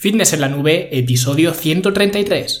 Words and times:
Fitness 0.00 0.32
en 0.32 0.42
la 0.42 0.48
Nube, 0.48 0.96
episodio 0.96 1.52
133. 1.52 2.60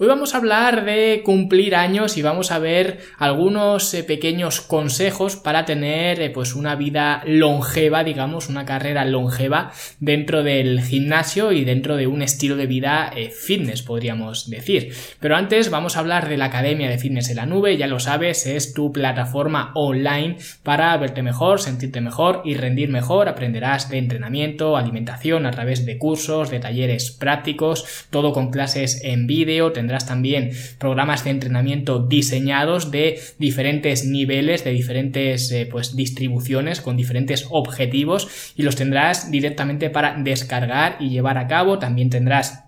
Hoy 0.00 0.06
vamos 0.06 0.32
a 0.32 0.36
hablar 0.36 0.84
de 0.84 1.22
cumplir 1.24 1.74
años 1.74 2.16
y 2.16 2.22
vamos 2.22 2.52
a 2.52 2.60
ver 2.60 3.00
algunos 3.18 3.92
eh, 3.94 4.04
pequeños 4.04 4.60
consejos 4.60 5.34
para 5.34 5.64
tener 5.64 6.20
eh, 6.20 6.30
pues 6.30 6.54
una 6.54 6.76
vida 6.76 7.20
longeva, 7.26 8.04
digamos, 8.04 8.48
una 8.48 8.64
carrera 8.64 9.04
longeva 9.04 9.72
dentro 9.98 10.44
del 10.44 10.82
gimnasio 10.82 11.50
y 11.50 11.64
dentro 11.64 11.96
de 11.96 12.06
un 12.06 12.22
estilo 12.22 12.54
de 12.54 12.68
vida 12.68 13.10
eh, 13.12 13.30
fitness, 13.30 13.82
podríamos 13.82 14.48
decir. 14.48 14.94
Pero 15.18 15.34
antes 15.34 15.68
vamos 15.68 15.96
a 15.96 15.98
hablar 15.98 16.28
de 16.28 16.36
la 16.36 16.44
Academia 16.44 16.88
de 16.88 16.98
Fitness 16.98 17.30
en 17.30 17.36
la 17.36 17.46
Nube, 17.46 17.76
ya 17.76 17.88
lo 17.88 17.98
sabes, 17.98 18.46
es 18.46 18.74
tu 18.74 18.92
plataforma 18.92 19.72
online 19.74 20.36
para 20.62 20.96
verte 20.96 21.24
mejor, 21.24 21.60
sentirte 21.60 22.00
mejor 22.00 22.42
y 22.44 22.54
rendir 22.54 22.88
mejor. 22.88 23.28
Aprenderás 23.28 23.90
de 23.90 23.98
entrenamiento, 23.98 24.76
alimentación 24.76 25.44
a 25.44 25.50
través 25.50 25.84
de 25.84 25.98
cursos, 25.98 26.50
de 26.50 26.60
talleres 26.60 27.10
prácticos, 27.10 28.06
todo 28.10 28.32
con 28.32 28.52
clases 28.52 29.02
en 29.02 29.26
vídeo, 29.26 29.72
tendrás 29.88 30.06
también 30.06 30.50
programas 30.78 31.24
de 31.24 31.30
entrenamiento 31.30 31.98
diseñados 31.98 32.90
de 32.90 33.18
diferentes 33.38 34.04
niveles, 34.04 34.62
de 34.62 34.72
diferentes 34.72 35.50
eh, 35.50 35.66
pues 35.70 35.96
distribuciones 35.96 36.82
con 36.82 36.98
diferentes 36.98 37.46
objetivos 37.48 38.52
y 38.54 38.64
los 38.64 38.76
tendrás 38.76 39.30
directamente 39.30 39.88
para 39.88 40.14
descargar 40.18 40.98
y 41.00 41.08
llevar 41.08 41.38
a 41.38 41.46
cabo. 41.46 41.78
También 41.78 42.10
tendrás 42.10 42.67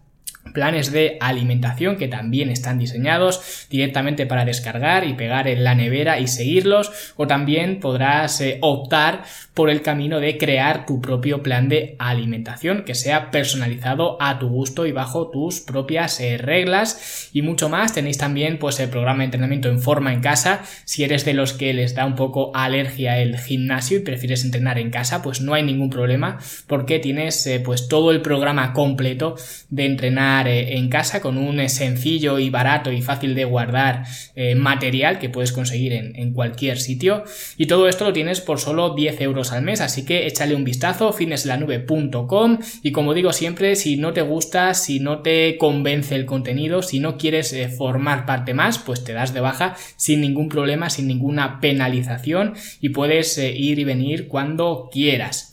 planes 0.52 0.90
de 0.90 1.16
alimentación 1.20 1.96
que 1.96 2.08
también 2.08 2.50
están 2.50 2.78
diseñados 2.78 3.66
directamente 3.70 4.26
para 4.26 4.44
descargar 4.44 5.06
y 5.06 5.14
pegar 5.14 5.48
en 5.48 5.64
la 5.64 5.74
nevera 5.74 6.18
y 6.18 6.26
seguirlos 6.26 7.14
o 7.16 7.26
también 7.26 7.80
podrás 7.80 8.40
eh, 8.40 8.58
optar 8.60 9.22
por 9.54 9.70
el 9.70 9.82
camino 9.82 10.20
de 10.20 10.38
crear 10.38 10.86
tu 10.86 11.00
propio 11.00 11.42
plan 11.42 11.68
de 11.68 11.94
alimentación 11.98 12.84
que 12.84 12.94
sea 12.94 13.30
personalizado 13.30 14.16
a 14.20 14.38
tu 14.38 14.48
gusto 14.48 14.86
y 14.86 14.92
bajo 14.92 15.30
tus 15.30 15.60
propias 15.60 16.20
eh, 16.20 16.38
reglas. 16.38 17.28
Y 17.32 17.42
mucho 17.42 17.68
más 17.68 17.92
tenéis 17.92 18.18
también 18.18 18.58
pues 18.58 18.80
el 18.80 18.88
programa 18.88 19.18
de 19.18 19.26
entrenamiento 19.26 19.68
en 19.68 19.80
forma 19.80 20.12
en 20.12 20.20
casa. 20.20 20.62
Si 20.84 21.04
eres 21.04 21.24
de 21.24 21.34
los 21.34 21.52
que 21.52 21.74
les 21.74 21.94
da 21.94 22.06
un 22.06 22.16
poco 22.16 22.50
alergia 22.54 23.18
el 23.18 23.38
gimnasio 23.38 23.98
y 23.98 24.00
prefieres 24.00 24.44
entrenar 24.44 24.78
en 24.78 24.90
casa 24.90 25.22
pues 25.22 25.40
no 25.40 25.54
hay 25.54 25.62
ningún 25.62 25.90
problema 25.90 26.38
porque 26.66 26.98
tienes 26.98 27.46
eh, 27.46 27.60
pues 27.60 27.88
todo 27.88 28.10
el 28.10 28.22
programa 28.22 28.72
completo 28.72 29.36
de 29.68 29.86
entrenar 29.86 30.29
eh, 30.46 30.76
en 30.76 30.88
casa 30.88 31.20
con 31.20 31.36
un 31.36 31.68
sencillo 31.68 32.38
y 32.38 32.50
barato 32.50 32.92
y 32.92 33.02
fácil 33.02 33.34
de 33.34 33.44
guardar 33.44 34.04
eh, 34.34 34.54
material 34.54 35.18
que 35.18 35.28
puedes 35.28 35.52
conseguir 35.52 35.92
en, 35.92 36.32
cualquier 36.32 36.78
sitio. 36.78 37.24
Y 37.56 37.66
todo 37.66 37.88
esto 37.88 38.04
lo 38.04 38.12
tienes 38.12 38.40
por 38.40 38.60
solo 38.60 38.94
10 38.94 39.20
euros 39.20 39.52
al 39.52 39.62
mes, 39.62 39.80
así 39.80 40.04
que 40.04 40.26
échale 40.26 40.54
un 40.54 40.64
vistazo, 40.64 41.12
fineslanube.com 41.12 42.58
y 42.82 42.92
como 42.92 43.14
digo 43.14 43.32
siempre, 43.32 43.74
si 43.76 43.96
no 43.96 44.12
te 44.12 44.22
gusta, 44.22 44.74
si 44.74 45.00
no 45.00 45.20
te 45.20 45.56
convence 45.58 46.14
el 46.14 46.26
contenido, 46.26 46.82
si 46.82 47.00
no 47.00 47.16
quieres 47.16 47.52
eh, 47.52 47.68
formar 47.68 48.26
parte 48.26 48.54
más, 48.54 48.78
pues 48.78 49.02
te 49.04 49.12
das 49.12 49.34
de 49.34 49.40
baja 49.40 49.76
sin 49.96 50.20
ningún 50.20 50.48
problema, 50.48 50.88
sin 50.90 51.08
ninguna 51.08 51.60
penalización 51.60 52.54
y 52.80 52.90
puedes 52.90 53.36
ir 53.38 53.78
y 53.78 53.84
venir 53.84 54.28
cuando 54.28 54.88
quieras. 54.92 55.50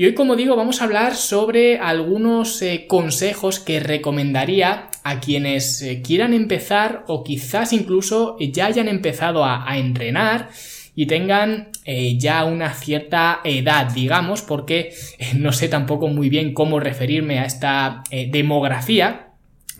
Y 0.00 0.06
hoy, 0.06 0.14
como 0.14 0.34
digo, 0.34 0.56
vamos 0.56 0.80
a 0.80 0.84
hablar 0.84 1.14
sobre 1.14 1.78
algunos 1.78 2.62
eh, 2.62 2.86
consejos 2.88 3.60
que 3.60 3.80
recomendaría 3.80 4.88
a 5.04 5.20
quienes 5.20 5.82
eh, 5.82 6.00
quieran 6.00 6.32
empezar 6.32 7.04
o 7.06 7.22
quizás 7.22 7.74
incluso 7.74 8.38
ya 8.38 8.64
hayan 8.64 8.88
empezado 8.88 9.44
a, 9.44 9.76
entrenar 9.76 10.48
y 10.94 11.04
tengan 11.04 11.68
eh, 11.84 12.16
ya 12.16 12.46
una 12.46 12.72
cierta 12.72 13.40
edad, 13.44 13.92
digamos, 13.92 14.40
porque 14.40 14.94
no 15.36 15.52
sé 15.52 15.68
tampoco 15.68 16.08
muy 16.08 16.30
bien 16.30 16.54
cómo 16.54 16.80
referirme 16.80 17.38
a 17.38 17.44
esta 17.44 18.02
demografía, 18.10 19.29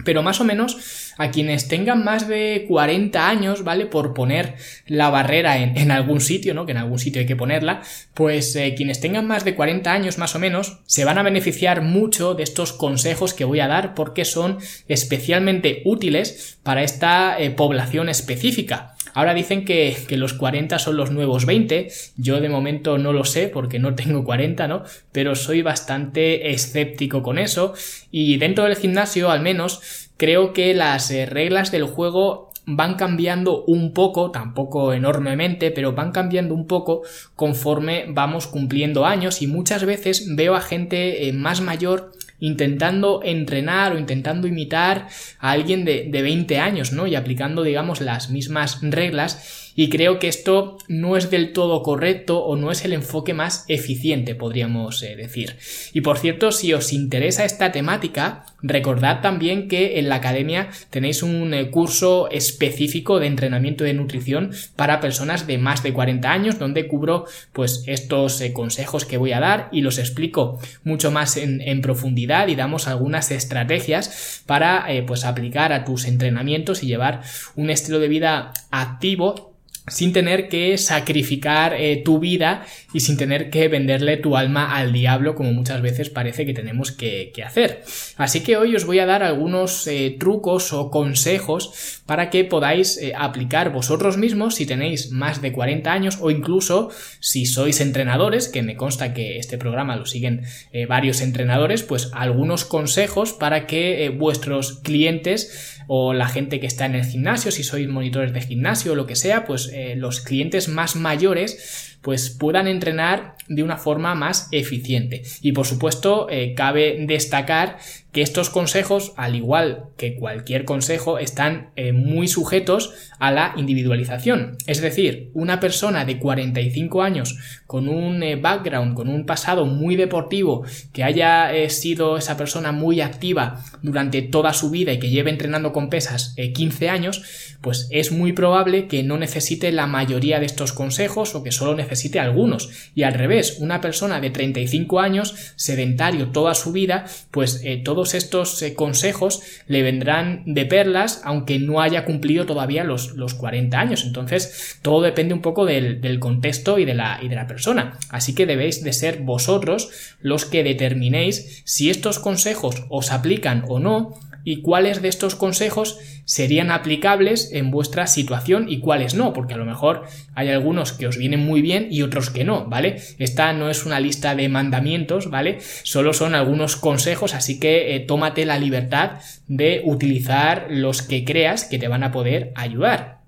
pero 0.05 0.22
más 0.22 0.41
o 0.41 0.44
menos 0.44 1.12
a 1.19 1.31
quienes 1.31 1.69
tengan 1.69 2.05
más 2.05 2.28
de 2.28 2.65
40 2.69 3.28
años, 3.28 3.65
¿vale? 3.65 3.87
Por 3.87 4.15
poner 4.15 4.55
la 4.87 5.11
barrera 5.11 5.59
en, 5.59 5.91
algún 5.91 6.21
sitio, 6.21 6.55
¿no? 6.55 6.66
Que 6.66 6.72
en 6.72 6.78
algún 6.78 6.99
sitio 6.99 7.21
hay 7.21 7.27
que 7.27 7.37
ponerla, 7.37 7.83
pues 8.15 8.55
eh, 8.56 8.75
quienes 8.77 9.00
tengan 9.00 9.27
más 9.27 9.44
de 9.44 9.55
40 9.55 9.93
años 9.93 10.19
más 10.19 10.34
o 10.34 10.38
menos 10.38 10.81
se 10.87 11.05
van 11.05 11.19
a 11.19 11.22
beneficiar 11.22 11.83
mucho 11.83 12.34
de 12.34 12.43
estos 12.43 12.72
consejos 12.72 13.34
que 13.34 13.44
voy 13.44 13.61
a 13.61 13.69
dar 13.69 13.94
porque 13.94 14.25
son 14.25 14.59
especialmente 14.88 15.83
útiles 15.84 16.59
para 16.62 16.82
esta 16.82 17.38
eh, 17.38 17.50
población 17.50 18.09
específica. 18.09 18.94
Ahora 19.15 19.34
dicen 19.34 19.65
que, 19.65 19.97
los 20.10 20.34
40 20.34 20.78
son 20.78 20.97
los 20.97 21.10
nuevos 21.10 21.47
20. 21.47 21.88
Yo 22.16 22.41
de 22.41 22.48
momento 22.48 22.98
no 22.98 23.12
lo 23.12 23.25
sé 23.25 23.48
porque 23.48 23.78
no 23.78 23.94
tengo 23.94 24.25
40, 24.25 24.69
¿no? 24.69 24.82
Pero 25.12 25.34
soy 25.34 25.62
bastante 25.62 26.50
escéptico 26.50 27.22
con 27.22 27.38
eso. 27.38 27.75
Y 28.10 28.37
dentro 28.38 28.65
del 28.65 28.76
gimnasio, 28.76 29.31
al 29.31 29.41
menos, 29.41 30.10
creo 30.16 30.53
que 30.53 30.75
las 30.75 31.10
eh, 31.10 31.26
reglas 31.26 31.70
del 31.70 31.84
juego 31.84 32.50
van 32.66 32.94
cambiando 32.94 33.65
un 33.65 33.93
poco, 33.93 34.31
tampoco 34.31 34.93
enormemente, 34.93 35.70
pero 35.70 35.93
van 35.93 36.12
cambiando 36.12 36.54
un 36.54 36.66
poco 36.66 37.03
conforme 37.34 38.04
vamos 38.09 38.47
cumpliendo 38.47 39.06
años 39.06 39.43
y 39.43 39.47
muchas 39.47 39.84
veces 39.84 40.37
veo 40.37 40.54
a 40.54 40.60
gente 40.60 41.28
eh, 41.28 41.32
más 41.32 41.60
mayor 41.60 42.12
intentando 42.41 43.21
entrenar 43.23 43.93
o 43.93 43.99
intentando 43.99 44.49
imitar 44.49 45.09
a 45.39 45.51
alguien 45.53 45.84
de, 45.84 46.09
de 46.11 46.23
20 46.23 46.59
años, 46.59 46.93
¿no? 46.93 47.06
Y 47.06 47.15
aplicando, 47.15 47.62
digamos, 47.62 48.01
las 48.01 48.31
mismas 48.31 48.78
reglas 48.83 49.69
y 49.75 49.88
creo 49.88 50.19
que 50.19 50.28
esto 50.28 50.78
no 50.88 51.16
es 51.16 51.31
del 51.31 51.53
todo 51.53 51.82
correcto 51.82 52.38
o 52.44 52.56
no 52.56 52.70
es 52.70 52.84
el 52.84 52.92
enfoque 52.92 53.34
más 53.34 53.64
eficiente, 53.69 54.34
podríamos 54.34 55.03
eh, 55.03 55.16
decir. 55.16 55.56
Y 55.92 56.00
por 56.00 56.19
cierto, 56.19 56.53
si 56.53 56.72
os 56.72 56.92
interesa 56.92 57.44
esta 57.44 57.72
temática, 57.72 58.44
recordad 58.62 59.20
también 59.20 59.69
que 59.69 59.98
en 59.98 60.08
la 60.08 60.16
academia 60.16 60.69
tenéis 60.91 61.22
un 61.22 61.54
eh, 61.54 61.70
curso 61.70 62.31
específico 62.31 63.20
de 63.20 63.26
entrenamiento 63.26 63.84
de 63.84 63.94
nutrición 63.94 64.50
para 64.76 65.00
personas 65.00 65.47
de 65.47 65.58
más 65.58 65.82
de 65.82 65.92
40 65.92 66.31
años, 66.31 66.58
donde 66.58 66.87
cubro 66.87 67.25
pues 67.52 67.84
estos 67.87 68.41
eh, 68.41 68.52
consejos 68.52 69.04
que 69.04 69.19
voy 69.19 69.32
a 69.32 69.41
dar 69.41 69.69
y 69.72 69.81
los 69.82 69.98
explico 69.98 70.58
mucho 70.84 71.10
más 71.10 71.37
en, 71.37 71.60
en 71.60 71.81
profundidad 71.81 72.48
y 72.48 72.56
damos 72.56 72.88
algunas 72.88 73.31
estrategias 73.31 74.42
para 74.47 74.87
pues 75.06 75.25
aplicar 75.25 75.72
a 75.72 75.84
tus 75.84 76.04
entrenamientos 76.04 76.82
y 76.82 76.87
llevar 76.87 77.22
un 77.56 77.70
estilo 77.70 77.98
de 77.98 78.08
vida 78.08 78.52
activo 78.70 79.50
sin 79.87 80.13
tener 80.13 80.49
que 80.49 80.79
sacrificar 80.79 81.75
eh, 81.75 82.03
tu 82.05 82.19
vida 82.19 82.65
y 82.93 83.01
sin 83.01 83.17
tener 83.17 83.51
que 83.51 83.69
venderle 83.69 84.17
tu 84.17 84.37
alma 84.37 84.77
al 84.77 84.93
diablo 84.93 85.35
como 85.35 85.53
muchas 85.53 85.83
veces 85.83 86.11
parece 86.11 86.47
que 86.47 86.55
tenemos 86.55 86.93
que, 86.93 87.33
hacer. 87.45 87.83
Así 88.17 88.41
que 88.41 88.59
hoy 88.59 88.77
os 88.77 88.85
voy 88.85 88.99
a 88.99 89.07
dar 89.07 89.23
algunos 89.23 89.87
eh, 89.87 90.15
trucos 90.19 90.75
o 90.75 90.91
consejos 90.91 92.03
para 92.05 92.29
que 92.29 92.45
podáis 92.45 92.99
eh, 92.99 93.15
aplicar 93.17 93.73
vosotros 93.73 94.19
mismos 94.19 94.57
si 94.57 94.67
tenéis 94.67 95.11
más 95.11 95.41
de 95.41 95.53
40 95.53 95.91
años 95.91 96.19
o 96.21 96.31
incluso 96.31 96.91
si 97.21 97.47
sois 97.47 97.81
entrenadores, 97.81 98.49
que 98.49 98.62
me 98.62 98.77
consta 98.77 99.15
que 99.15 99.39
este 99.39 99.57
programa 99.57 99.97
lo 99.97 100.05
siguen 100.05 100.43
varios 100.89 101.21
entrenadores, 101.23 101.83
pues 101.83 102.11
algunos 102.12 102.65
consejos 102.65 103.33
para 103.33 103.67
que 103.67 104.15
vuestros 104.17 104.81
clientes 104.81 105.80
o 105.92 106.14
la 106.14 106.28
gente 106.28 106.60
que 106.60 106.69
está 106.69 106.87
en 106.87 106.94
el 106.94 107.04
gimnasio, 107.04 107.50
si 107.50 107.64
sois 107.64 107.88
monitores 107.88 108.32
de 108.32 108.40
gimnasio 108.40 108.92
o 108.92 108.94
lo 108.94 109.08
que 109.08 109.16
sea, 109.16 109.44
pues 109.44 109.69
eh, 109.72 109.96
los 109.96 110.20
clientes 110.20 110.69
más 110.69 110.94
mayores 110.94 111.89
pues 112.02 112.31
puedan 112.31 112.67
entrenar 112.67 113.35
de 113.49 113.62
una 113.62 113.76
forma 113.76 114.14
más 114.14 114.49
eficiente. 114.52 115.23
Y 115.43 115.52
por 115.52 115.67
supuesto, 115.67 116.29
eh, 116.31 116.55
cabe 116.55 117.05
destacar 117.06 117.79
que 118.12 118.23
estos 118.23 118.50
consejos, 118.50 119.12
al 119.17 119.37
igual 119.37 119.85
que 119.97 120.17
cualquier 120.17 120.64
consejo, 120.64 121.19
están 121.19 121.70
eh, 121.76 121.93
muy 121.93 122.26
sujetos 122.26 122.93
a 123.19 123.31
la 123.31 123.52
individualización. 123.56 124.56
Es 124.67 124.81
decir, 124.81 125.31
una 125.35 125.61
persona 125.61 126.05
de 126.05 126.19
45 126.19 127.02
años 127.02 127.38
con 127.67 127.88
un 127.88 128.23
eh, 128.23 128.37
background, 128.37 128.94
con 128.94 129.08
un 129.08 129.26
pasado 129.26 129.67
muy 129.67 129.94
deportivo, 129.94 130.64
que 130.93 131.05
haya 131.05 131.50
sido 131.69 132.17
esa 132.17 132.37
persona 132.37 132.73
muy 132.73 133.00
activa 133.00 133.62
durante 133.82 134.23
toda 134.23 134.52
su 134.52 134.70
vida 134.70 134.93
y 134.93 134.99
que 134.99 135.11
lleve 135.11 135.31
entrenando 135.31 135.73
con 135.73 135.91
pesas 135.91 136.35
15 136.37 136.88
años, 136.88 137.56
pues 137.61 137.88
es 137.91 138.11
muy 138.11 138.32
probable 138.32 138.88
que 138.88 139.02
no 139.02 139.19
necesite 139.19 139.70
la 139.70 139.87
mayoría 139.87 140.41
de 140.41 140.47
estos 140.47 140.73
consejos 140.73 141.35
o 141.35 141.43
que 141.43 141.52
solo 141.52 141.75
necesite 141.75 141.89
necesite 141.90 142.20
algunos. 142.20 142.70
Y 142.94 143.02
al 143.02 143.14
revés, 143.14 143.58
una 143.60 143.81
persona 143.81 144.20
de 144.20 144.31
35 144.31 145.00
años, 145.00 145.34
sedentario 145.56 146.28
toda 146.28 146.54
su 146.54 146.72
vida, 146.72 147.04
pues 147.31 147.60
eh, 147.64 147.81
todos 147.84 148.14
estos 148.14 148.62
eh, 148.62 148.75
consejos 148.75 149.42
le 149.66 149.82
vendrán 149.82 150.42
de 150.46 150.66
perlas, 150.66 151.20
aunque 151.25 151.58
no 151.58 151.81
haya 151.81 152.04
cumplido 152.04 152.46
todavía 152.46 152.84
los, 152.84 153.12
los 153.12 153.34
40 153.34 153.78
años. 153.78 154.04
Entonces, 154.04 154.78
todo 154.82 155.02
depende 155.02 155.34
un 155.34 155.42
poco 155.42 155.66
del, 155.66 156.00
del 156.00 156.19
contexto 156.20 156.78
y 156.78 156.84
de, 156.84 156.94
la, 156.94 157.19
y 157.22 157.28
de 157.28 157.37
la 157.37 157.46
persona. 157.46 157.98
Así 158.08 158.34
que 158.34 158.46
debéis 158.46 158.82
de 158.82 158.92
ser 158.92 159.19
vosotros 159.20 159.90
los 160.20 160.44
que 160.44 160.64
determinéis 160.64 161.62
si 161.64 161.90
estos 161.90 162.19
consejos 162.19 162.84
os 162.88 163.10
aplican 163.12 163.64
o 163.69 163.81
no 163.81 164.19
y 164.44 164.62
cuáles 164.62 165.02
de 165.02 165.08
estos 165.08 165.34
consejos 165.34 165.98
serían 166.25 166.70
aplicables 166.70 167.50
en 167.52 167.70
vuestra 167.70 168.06
situación 168.06 168.69
y 168.69 168.81
cuáles 168.81 169.14
no, 169.14 169.32
porque 169.32 169.54
a 169.54 169.56
lo 169.56 169.64
mejor 169.64 170.04
hay 170.34 170.48
algunos 170.48 170.92
que 170.92 171.06
os 171.06 171.16
vienen 171.16 171.40
muy 171.40 171.62
bien 171.62 171.88
y 171.90 172.02
otros 172.02 172.31
que 172.31 172.44
no, 172.44 172.66
¿vale? 172.66 173.02
Esta 173.19 173.52
no 173.52 173.70
es 173.70 173.84
una 173.84 174.00
lista 174.00 174.34
de 174.34 174.48
mandamientos, 174.48 175.31
¿vale? 175.31 175.58
Solo 175.60 176.12
son 176.12 176.34
algunos 176.34 176.76
consejos, 176.76 177.34
así 177.34 177.58
que 177.58 177.94
eh, 177.94 178.00
tómate 178.00 178.44
la 178.44 178.58
libertad 178.58 179.19
de 179.48 179.82
utilizar 179.84 180.66
los 180.70 181.02
que 181.02 181.25
creas 181.25 181.64
que 181.64 181.78
te 181.78 181.88
van 181.88 182.04
a 182.04 182.12
poder 182.12 182.52
ayudar. 182.54 183.20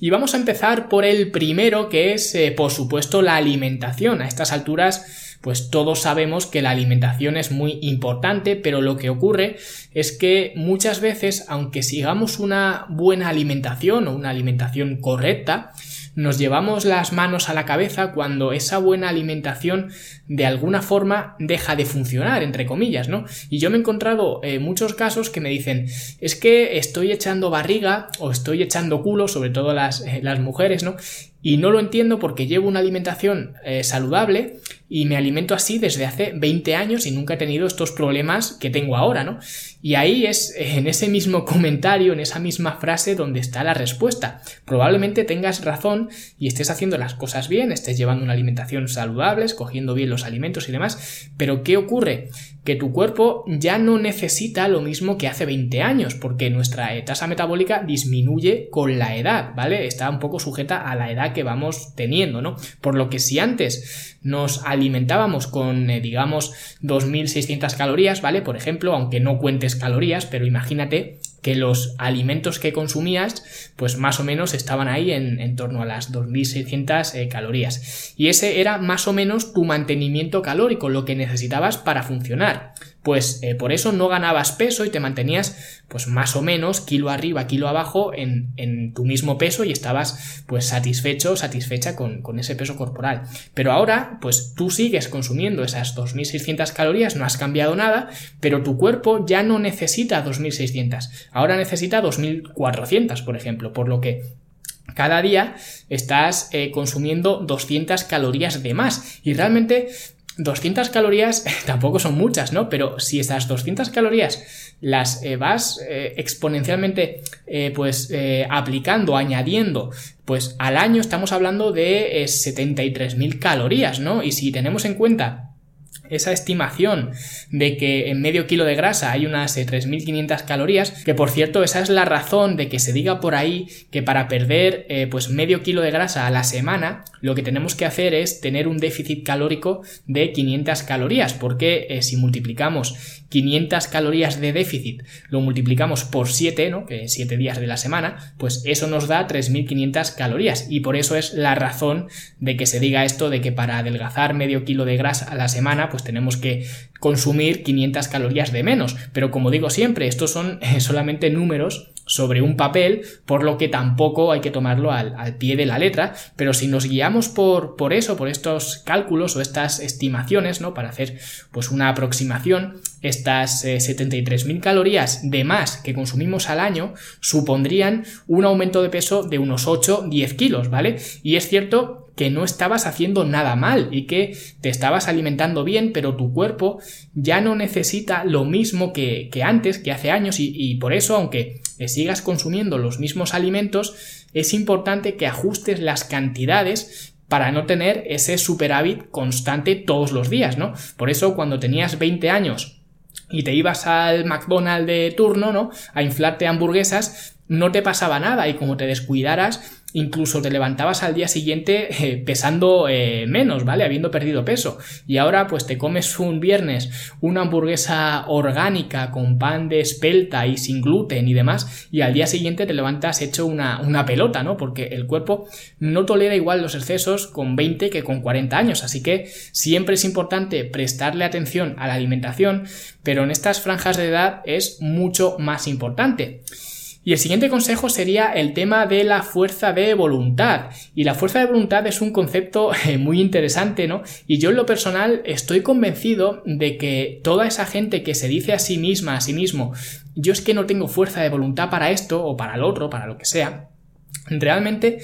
Y 0.00 0.10
vamos 0.10 0.34
a 0.34 0.36
empezar 0.36 0.88
por 0.88 1.04
el 1.04 1.30
primero, 1.30 1.88
que 1.88 2.12
es, 2.12 2.34
eh, 2.34 2.50
por 2.50 2.72
supuesto, 2.72 3.22
la 3.22 3.36
alimentación. 3.36 4.20
A 4.20 4.26
estas 4.26 4.50
alturas 4.50 5.21
pues 5.42 5.70
todos 5.70 6.00
sabemos 6.00 6.46
que 6.46 6.62
la 6.62 6.70
alimentación 6.70 7.36
es 7.36 7.50
muy 7.50 7.78
importante, 7.82 8.56
pero 8.56 8.80
lo 8.80 8.96
que 8.96 9.10
ocurre 9.10 9.56
es 9.92 10.12
que 10.12 10.52
muchas 10.56 11.00
veces, 11.00 11.44
aunque 11.48 11.82
sigamos 11.82 12.38
una 12.38 12.86
buena 12.88 13.28
alimentación 13.28 14.08
o 14.08 14.14
una 14.14 14.30
alimentación 14.30 14.96
correcta, 15.00 15.72
nos 16.14 16.38
llevamos 16.38 16.84
las 16.84 17.12
manos 17.12 17.48
a 17.48 17.54
la 17.54 17.64
cabeza 17.64 18.12
cuando 18.12 18.52
esa 18.52 18.78
buena 18.78 19.08
alimentación 19.08 19.90
de 20.28 20.46
alguna 20.46 20.82
forma 20.82 21.36
deja 21.38 21.74
de 21.74 21.86
funcionar, 21.86 22.42
entre 22.42 22.66
comillas, 22.66 23.08
¿no? 23.08 23.24
Y 23.48 23.58
yo 23.58 23.70
me 23.70 23.76
he 23.76 23.80
encontrado 23.80 24.40
eh, 24.42 24.58
muchos 24.58 24.94
casos 24.94 25.30
que 25.30 25.40
me 25.40 25.48
dicen, 25.48 25.86
es 26.20 26.36
que 26.36 26.76
estoy 26.76 27.12
echando 27.12 27.50
barriga 27.50 28.08
o 28.18 28.30
estoy 28.30 28.62
echando 28.62 29.02
culo, 29.02 29.26
sobre 29.26 29.50
todo 29.50 29.72
las, 29.72 30.02
eh, 30.02 30.20
las 30.22 30.38
mujeres, 30.38 30.82
¿no? 30.82 30.96
Y 31.40 31.56
no 31.56 31.70
lo 31.70 31.80
entiendo 31.80 32.18
porque 32.18 32.46
llevo 32.46 32.68
una 32.68 32.80
alimentación 32.80 33.54
eh, 33.64 33.82
saludable 33.82 34.60
y 34.94 35.06
me 35.06 35.16
alimento 35.16 35.54
así 35.54 35.78
desde 35.78 36.04
hace 36.04 36.34
20 36.36 36.74
años 36.74 37.06
y 37.06 37.12
nunca 37.12 37.32
he 37.32 37.36
tenido 37.38 37.66
estos 37.66 37.92
problemas 37.92 38.52
que 38.60 38.68
tengo 38.68 38.94
ahora, 38.94 39.24
¿no? 39.24 39.38
Y 39.80 39.94
ahí 39.94 40.26
es 40.26 40.54
en 40.54 40.86
ese 40.86 41.08
mismo 41.08 41.44
comentario, 41.46 42.12
en 42.12 42.20
esa 42.20 42.38
misma 42.38 42.76
frase 42.76 43.14
donde 43.14 43.40
está 43.40 43.64
la 43.64 43.72
respuesta. 43.72 44.42
Probablemente 44.66 45.24
tengas 45.24 45.64
razón 45.64 46.10
y 46.38 46.46
estés 46.46 46.68
haciendo 46.68 46.98
las 46.98 47.14
cosas 47.14 47.48
bien, 47.48 47.72
estés 47.72 47.96
llevando 47.96 48.22
una 48.22 48.34
alimentación 48.34 48.86
saludable, 48.86 49.46
escogiendo 49.46 49.94
bien 49.94 50.10
los 50.10 50.24
alimentos 50.24 50.68
y 50.68 50.72
demás, 50.72 51.30
pero 51.38 51.62
¿qué 51.62 51.78
ocurre? 51.78 52.28
que 52.64 52.76
tu 52.76 52.92
cuerpo 52.92 53.44
ya 53.48 53.78
no 53.78 53.98
necesita 53.98 54.68
lo 54.68 54.80
mismo 54.80 55.18
que 55.18 55.26
hace 55.26 55.46
20 55.46 55.82
años, 55.82 56.14
porque 56.14 56.48
nuestra 56.48 57.04
tasa 57.04 57.26
metabólica 57.26 57.82
disminuye 57.82 58.68
con 58.70 58.98
la 58.98 59.16
edad, 59.16 59.52
¿vale? 59.56 59.86
Está 59.86 60.08
un 60.08 60.20
poco 60.20 60.38
sujeta 60.38 60.88
a 60.88 60.94
la 60.94 61.10
edad 61.10 61.32
que 61.32 61.42
vamos 61.42 61.94
teniendo, 61.96 62.40
¿no? 62.40 62.56
Por 62.80 62.94
lo 62.94 63.10
que 63.10 63.18
si 63.18 63.40
antes 63.40 64.16
nos 64.22 64.64
alimentábamos 64.82 65.46
con, 65.46 65.88
eh, 65.90 66.00
digamos, 66.00 66.52
2.600 66.82 67.76
calorías, 67.76 68.20
¿vale? 68.20 68.42
Por 68.42 68.56
ejemplo, 68.56 68.92
aunque 68.92 69.20
no 69.20 69.38
cuentes 69.38 69.76
calorías, 69.76 70.26
pero 70.26 70.44
imagínate 70.44 71.20
que 71.42 71.56
los 71.56 71.94
alimentos 71.98 72.58
que 72.58 72.72
consumías, 72.72 73.72
pues 73.76 73.98
más 73.98 74.20
o 74.20 74.24
menos 74.24 74.54
estaban 74.54 74.88
ahí 74.88 75.10
en, 75.10 75.56
torno 75.56 75.82
a 75.82 75.86
las 75.86 76.12
2.600 76.12 77.14
eh, 77.14 77.28
calorías. 77.28 78.14
Y 78.16 78.28
ese 78.28 78.60
era 78.60 78.78
más 78.78 79.08
o 79.08 79.12
menos 79.12 79.52
tu 79.52 79.64
mantenimiento 79.64 80.40
calórico, 80.40 80.88
lo 80.88 81.04
que 81.04 81.16
necesitabas 81.16 81.76
para 81.76 82.04
funcionar 82.04 82.74
pues 83.02 83.40
eh, 83.42 83.54
por 83.54 83.72
eso 83.72 83.92
no 83.92 84.08
ganabas 84.08 84.52
peso 84.52 84.84
y 84.84 84.90
te 84.90 85.00
mantenías 85.00 85.82
pues 85.88 86.06
más 86.06 86.36
o 86.36 86.42
menos 86.42 86.80
kilo 86.80 87.10
arriba, 87.10 87.46
kilo 87.46 87.68
abajo 87.68 88.14
en, 88.14 88.52
en 88.56 88.94
tu 88.94 89.04
mismo 89.04 89.36
peso 89.38 89.64
y 89.64 89.72
estabas 89.72 90.42
pues 90.46 90.66
satisfecho, 90.66 91.36
satisfecha 91.36 91.96
con, 91.96 92.22
con, 92.22 92.38
ese 92.38 92.56
peso 92.56 92.76
corporal. 92.76 93.22
Pero 93.54 93.72
ahora 93.72 94.18
pues 94.20 94.54
tú 94.56 94.70
sigues 94.70 95.08
consumiendo 95.08 95.64
esas 95.64 95.96
2.600 95.96 96.72
calorías, 96.72 97.16
no 97.16 97.24
has 97.24 97.36
cambiado 97.36 97.74
nada, 97.76 98.08
pero 98.40 98.62
tu 98.62 98.78
cuerpo 98.78 99.26
ya 99.26 99.42
no 99.42 99.58
necesita 99.58 100.24
2.600, 100.24 101.10
ahora 101.32 101.56
necesita 101.56 102.02
2.400 102.02 103.24
por 103.24 103.36
ejemplo, 103.36 103.72
por 103.72 103.88
lo 103.88 104.00
que 104.00 104.22
cada 104.94 105.22
día 105.22 105.56
estás 105.88 106.48
eh, 106.52 106.70
consumiendo 106.70 107.38
200 107.38 108.04
calorías 108.04 108.62
de 108.62 108.74
más 108.74 109.20
y 109.22 109.34
realmente 109.34 109.88
200 110.38 110.88
calorías 110.90 111.44
tampoco 111.66 111.98
son 111.98 112.16
muchas, 112.16 112.52
¿no? 112.52 112.68
Pero 112.68 112.98
si 113.00 113.20
esas 113.20 113.48
200 113.48 113.90
calorías 113.90 114.74
las 114.80 115.22
eh, 115.22 115.36
vas 115.36 115.80
eh, 115.88 116.14
exponencialmente 116.16 117.22
pues 117.74 118.12
aplicando, 118.48 119.16
añadiendo, 119.16 119.90
pues 120.24 120.56
al 120.58 120.76
año 120.76 121.00
estamos 121.00 121.32
hablando 121.32 121.70
de 121.70 122.24
73.000 122.24 123.38
calorías, 123.38 124.00
¿no? 124.00 124.22
Y 124.22 124.32
si 124.32 124.50
tenemos 124.52 124.84
en 124.84 124.94
cuenta 124.94 125.51
esa 126.10 126.32
estimación 126.32 127.10
de 127.50 127.76
que 127.76 128.10
en 128.10 128.20
medio 128.20 128.46
kilo 128.46 128.64
de 128.64 128.74
grasa 128.74 129.12
hay 129.12 129.26
unas 129.26 129.56
3.500 129.56 130.40
eh, 130.40 130.44
calorías, 130.46 130.90
que 131.04 131.14
por 131.14 131.30
cierto 131.30 131.62
esa 131.62 131.80
es 131.80 131.88
la 131.88 132.04
razón 132.04 132.56
de 132.56 132.68
que 132.68 132.78
se 132.78 132.92
diga 132.92 133.20
por 133.20 133.34
ahí 133.34 133.68
que 133.90 134.02
para 134.02 134.28
perder 134.28 134.86
eh, 134.88 135.06
pues 135.10 135.30
medio 135.30 135.62
kilo 135.62 135.80
de 135.80 135.90
grasa 135.90 136.26
a 136.26 136.30
la 136.30 136.44
semana 136.44 137.04
lo 137.20 137.34
que 137.34 137.42
tenemos 137.42 137.74
que 137.74 137.86
hacer 137.86 138.14
es 138.14 138.40
tener 138.40 138.68
un 138.68 138.78
déficit 138.78 139.24
calórico 139.24 139.82
de 140.06 140.32
500 140.32 140.82
calorías, 140.82 141.34
porque 141.34 141.86
eh, 141.88 142.02
si 142.02 142.16
multiplicamos 142.16 143.22
500 143.28 143.86
calorías 143.86 144.40
de 144.40 144.52
déficit 144.52 145.02
lo 145.28 145.40
multiplicamos 145.40 146.04
por 146.04 146.28
7, 146.28 146.70
¿no? 146.70 146.84
que 146.84 147.08
7 147.08 147.36
días 147.36 147.58
de 147.60 147.66
la 147.66 147.76
semana, 147.76 148.34
pues 148.38 148.62
eso 148.66 148.88
nos 148.88 149.06
da 149.08 149.26
3.500 149.26 150.14
calorías. 150.16 150.66
Y 150.68 150.80
por 150.80 150.96
eso 150.96 151.16
es 151.16 151.32
la 151.32 151.54
razón 151.54 152.08
de 152.40 152.56
que 152.56 152.66
se 152.66 152.80
diga 152.80 153.04
esto 153.04 153.30
de 153.30 153.40
que 153.40 153.52
para 153.52 153.78
adelgazar 153.78 154.34
medio 154.34 154.64
kilo 154.64 154.84
de 154.84 154.96
grasa 154.96 155.30
a 155.30 155.34
la 155.34 155.48
semana 155.48 155.81
pues 155.90 156.04
tenemos 156.04 156.36
que 156.36 156.66
consumir 157.00 157.62
500 157.62 158.08
calorías 158.08 158.52
de 158.52 158.62
menos. 158.62 158.96
Pero 159.12 159.30
como 159.30 159.50
digo 159.50 159.70
siempre, 159.70 160.06
estos 160.06 160.30
son 160.30 160.58
eh, 160.62 160.80
solamente 160.80 161.30
números 161.30 161.92
sobre 162.06 162.42
un 162.42 162.56
papel, 162.56 163.02
por 163.26 163.44
lo 163.44 163.56
que 163.58 163.68
tampoco 163.68 164.32
hay 164.32 164.40
que 164.40 164.50
tomarlo 164.50 164.92
al, 164.92 165.36
pie 165.36 165.56
de 165.56 165.66
la 165.66 165.78
letra, 165.78 166.14
pero 166.36 166.52
si 166.52 166.66
nos 166.66 166.86
guiamos 166.86 167.28
por, 167.28 167.76
por 167.76 167.92
eso, 167.92 168.16
por 168.16 168.28
estos 168.28 168.78
cálculos 168.84 169.36
o 169.36 169.40
estas 169.40 169.80
estimaciones, 169.80 170.60
¿no? 170.60 170.74
Para 170.74 170.90
hacer 170.90 171.18
pues 171.52 171.70
una 171.70 171.88
aproximación, 171.88 172.80
estas 173.02 173.64
73.000 173.64 174.56
eh, 174.56 174.60
calorías 174.60 175.30
de 175.30 175.44
más 175.44 175.78
que 175.78 175.94
consumimos 175.94 176.50
al 176.50 176.60
año 176.60 176.94
supondrían 177.20 178.04
un 178.26 178.44
aumento 178.44 178.82
de 178.82 178.90
peso 178.90 179.22
de 179.22 179.38
unos 179.38 179.66
8-10 179.66 180.36
kilos, 180.36 180.70
¿vale? 180.70 180.98
Y 181.22 181.36
es 181.36 181.48
cierto 181.48 182.01
que 182.16 182.30
no 182.30 182.44
estabas 182.44 182.86
haciendo 182.86 183.24
nada 183.24 183.56
mal 183.56 183.88
y 183.90 184.06
que 184.06 184.36
te 184.60 184.68
estabas 184.68 185.08
alimentando 185.08 185.64
bien, 185.64 185.92
pero 185.92 186.16
tu 186.16 186.32
cuerpo 186.32 186.80
ya 187.14 187.40
no 187.40 187.54
necesita 187.54 188.24
lo 188.24 188.44
mismo 188.44 188.92
que, 188.92 189.30
antes, 189.44 189.78
que 189.78 189.92
hace 189.92 190.10
años, 190.10 190.40
y, 190.40 190.52
y 190.54 190.76
por 190.76 190.92
eso, 190.92 191.16
aunque 191.16 191.60
sigas 191.86 192.22
consumiendo 192.22 192.78
los 192.78 192.98
mismos 192.98 193.34
alimentos, 193.34 193.94
es 194.34 194.54
importante 194.54 195.16
que 195.16 195.26
ajustes 195.26 195.80
las 195.80 196.04
cantidades 196.04 197.14
para 197.28 197.50
no 197.50 197.64
tener 197.64 198.04
ese 198.08 198.36
superávit 198.36 199.10
constante 199.10 199.74
todos 199.74 200.12
los 200.12 200.28
días, 200.28 200.58
¿no? 200.58 200.74
Por 200.98 201.08
eso 201.08 201.34
cuando 201.34 201.58
tenías 201.58 201.98
20 201.98 202.28
años 202.28 202.82
y 203.30 203.42
te 203.42 203.54
ibas 203.54 203.86
al 203.86 204.26
McDonald's 204.26 204.86
de 204.86 205.14
turno, 205.16 205.50
¿no? 205.50 205.70
A 205.94 206.02
inflarte 206.02 206.46
hamburguesas, 206.46 207.36
no 207.48 207.72
te 207.72 207.80
pasaba 207.80 208.20
nada 208.20 208.48
y 208.48 208.54
como 208.54 208.76
te 208.76 208.86
descuidaras, 208.86 209.81
incluso 209.94 210.42
te 210.42 210.50
levantabas 210.50 211.02
al 211.02 211.14
día 211.14 211.28
siguiente 211.28 211.88
eh, 211.90 212.16
pesando 212.18 212.88
eh, 212.88 213.26
menos, 213.26 213.64
¿vale? 213.64 213.84
Habiendo 213.84 214.10
perdido 214.10 214.44
peso. 214.44 214.78
Y 215.06 215.18
ahora 215.18 215.46
pues 215.46 215.66
te 215.66 215.78
comes 215.78 216.18
un 216.18 216.40
viernes 216.40 217.12
una 217.20 217.42
hamburguesa 217.42 218.24
orgánica 218.28 219.10
con 219.10 219.38
pan 219.38 219.68
de 219.68 219.80
espelta 219.80 220.46
y 220.46 220.56
sin 220.56 220.80
gluten 220.80 221.28
y 221.28 221.34
demás 221.34 221.88
y 221.90 222.00
al 222.00 222.14
día 222.14 222.26
siguiente 222.26 222.66
te 222.66 222.74
levantas 222.74 223.22
hecho 223.22 223.46
una, 223.46 223.80
una 223.80 224.04
pelota, 224.04 224.42
¿no? 224.42 224.56
Porque 224.56 224.88
el 224.88 225.06
cuerpo 225.06 225.46
no 225.78 226.04
tolera 226.06 226.34
igual 226.34 226.62
los 226.62 226.74
excesos 226.74 227.26
con 227.26 227.56
20 227.56 227.90
que 227.90 228.02
con 228.02 228.20
40 228.20 228.56
años. 228.56 228.84
Así 228.84 229.02
que 229.02 229.30
siempre 229.52 229.94
es 229.94 230.04
importante 230.04 230.64
prestarle 230.64 231.24
atención 231.24 231.76
a 231.78 231.86
la 231.86 231.94
alimentación, 231.94 232.64
pero 233.02 233.24
en 233.24 233.30
estas 233.30 233.60
franjas 233.60 233.96
de 233.96 234.08
edad 234.08 234.42
es 234.44 234.80
mucho 234.80 235.36
más 235.38 235.66
importante. 235.66 236.42
Y 237.04 237.12
el 237.12 237.18
siguiente 237.18 237.48
consejo 237.48 237.88
sería 237.88 238.32
el 238.32 238.54
tema 238.54 238.86
de 238.86 239.02
la 239.02 239.22
fuerza 239.22 239.72
de 239.72 239.94
voluntad. 239.94 240.70
Y 240.94 241.04
la 241.04 241.14
fuerza 241.14 241.40
de 241.40 241.46
voluntad 241.46 241.86
es 241.86 242.00
un 242.00 242.12
concepto 242.12 242.70
eh, 242.86 242.98
muy 242.98 243.20
interesante, 243.20 243.88
¿no? 243.88 244.02
Y 244.26 244.38
yo 244.38 244.50
en 244.50 244.56
lo 244.56 244.66
personal 244.66 245.22
estoy 245.24 245.62
convencido 245.62 246.42
de 246.46 246.76
que 246.76 247.20
toda 247.24 247.46
esa 247.46 247.66
gente 247.66 248.02
que 248.02 248.14
se 248.14 248.28
dice 248.28 248.52
a 248.52 248.58
sí 248.58 248.78
misma, 248.78 249.16
a 249.16 249.20
sí 249.20 249.32
mismo, 249.32 249.72
yo 250.14 250.32
es 250.32 250.40
que 250.40 250.54
no 250.54 250.66
tengo 250.66 250.88
fuerza 250.88 251.22
de 251.22 251.30
voluntad 251.30 251.70
para 251.70 251.90
esto 251.90 252.24
o 252.24 252.36
para 252.36 252.56
lo 252.56 252.68
otro, 252.68 252.90
para 252.90 253.06
lo 253.06 253.18
que 253.18 253.24
sea, 253.24 253.68
realmente 254.28 254.98